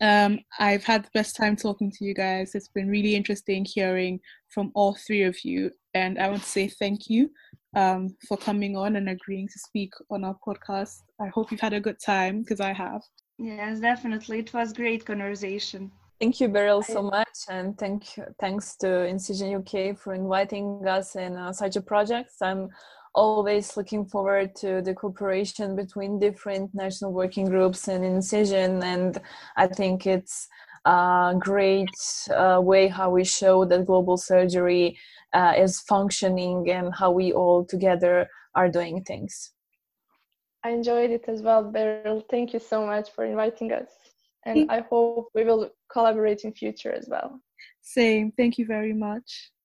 Um, 0.00 0.40
I've 0.58 0.84
had 0.84 1.04
the 1.04 1.10
best 1.14 1.34
time 1.34 1.56
talking 1.56 1.90
to 1.90 2.04
you 2.04 2.14
guys. 2.14 2.54
It's 2.54 2.68
been 2.68 2.88
really 2.88 3.16
interesting 3.16 3.64
hearing 3.64 4.20
from 4.48 4.70
all 4.74 4.96
three 5.06 5.22
of 5.22 5.44
you, 5.44 5.70
and 5.94 6.18
I 6.18 6.28
want 6.28 6.42
to 6.42 6.48
say 6.48 6.68
thank 6.68 7.08
you 7.08 7.30
um, 7.78 8.16
for 8.26 8.36
coming 8.36 8.76
on 8.76 8.96
and 8.96 9.08
agreeing 9.08 9.48
to 9.48 9.58
speak 9.58 9.92
on 10.10 10.24
our 10.24 10.36
podcast. 10.46 11.02
I 11.20 11.28
hope 11.28 11.50
you've 11.50 11.60
had 11.60 11.72
a 11.72 11.80
good 11.80 12.00
time 12.04 12.40
because 12.40 12.60
I 12.60 12.72
have. 12.72 13.02
Yes, 13.38 13.80
definitely. 13.80 14.40
It 14.40 14.52
was 14.52 14.72
great 14.72 15.06
conversation. 15.06 15.92
Thank 16.20 16.40
you, 16.40 16.48
Beryl, 16.48 16.82
so 16.82 17.00
much, 17.00 17.38
and 17.48 17.78
thank 17.78 18.02
thanks 18.40 18.76
to 18.78 19.04
Incision 19.04 19.54
UK 19.54 19.96
for 19.96 20.14
inviting 20.14 20.84
us 20.84 21.14
in 21.14 21.36
uh, 21.36 21.52
such 21.52 21.76
a 21.76 21.80
project. 21.80 22.32
I'm 22.42 22.70
always 23.14 23.76
looking 23.76 24.04
forward 24.04 24.56
to 24.56 24.82
the 24.82 24.94
cooperation 24.94 25.76
between 25.76 26.18
different 26.18 26.74
national 26.74 27.12
working 27.12 27.46
groups 27.46 27.86
and 27.86 28.04
Incision, 28.04 28.82
and 28.82 29.20
I 29.56 29.68
think 29.68 30.08
it's 30.08 30.48
a 30.88 31.34
great 31.38 31.96
uh, 32.34 32.60
way 32.62 32.88
how 32.88 33.10
we 33.10 33.24
show 33.24 33.64
that 33.64 33.86
global 33.86 34.16
surgery 34.16 34.98
uh, 35.34 35.52
is 35.56 35.80
functioning 35.80 36.70
and 36.70 36.94
how 36.94 37.10
we 37.10 37.32
all 37.32 37.64
together 37.64 38.28
are 38.54 38.68
doing 38.68 39.04
things. 39.04 39.52
I 40.64 40.70
enjoyed 40.70 41.10
it 41.10 41.24
as 41.28 41.42
well, 41.42 41.62
Beryl. 41.62 42.24
Thank 42.30 42.52
you 42.52 42.58
so 42.58 42.84
much 42.86 43.10
for 43.10 43.24
inviting 43.24 43.72
us. 43.72 43.90
and 44.44 44.70
I 44.70 44.80
hope 44.80 45.28
we 45.34 45.44
will 45.44 45.70
collaborate 45.92 46.44
in 46.44 46.52
future 46.52 46.92
as 46.92 47.06
well. 47.08 47.40
Same. 47.82 48.32
Thank 48.32 48.58
you 48.58 48.66
very 48.66 48.94
much. 48.94 49.50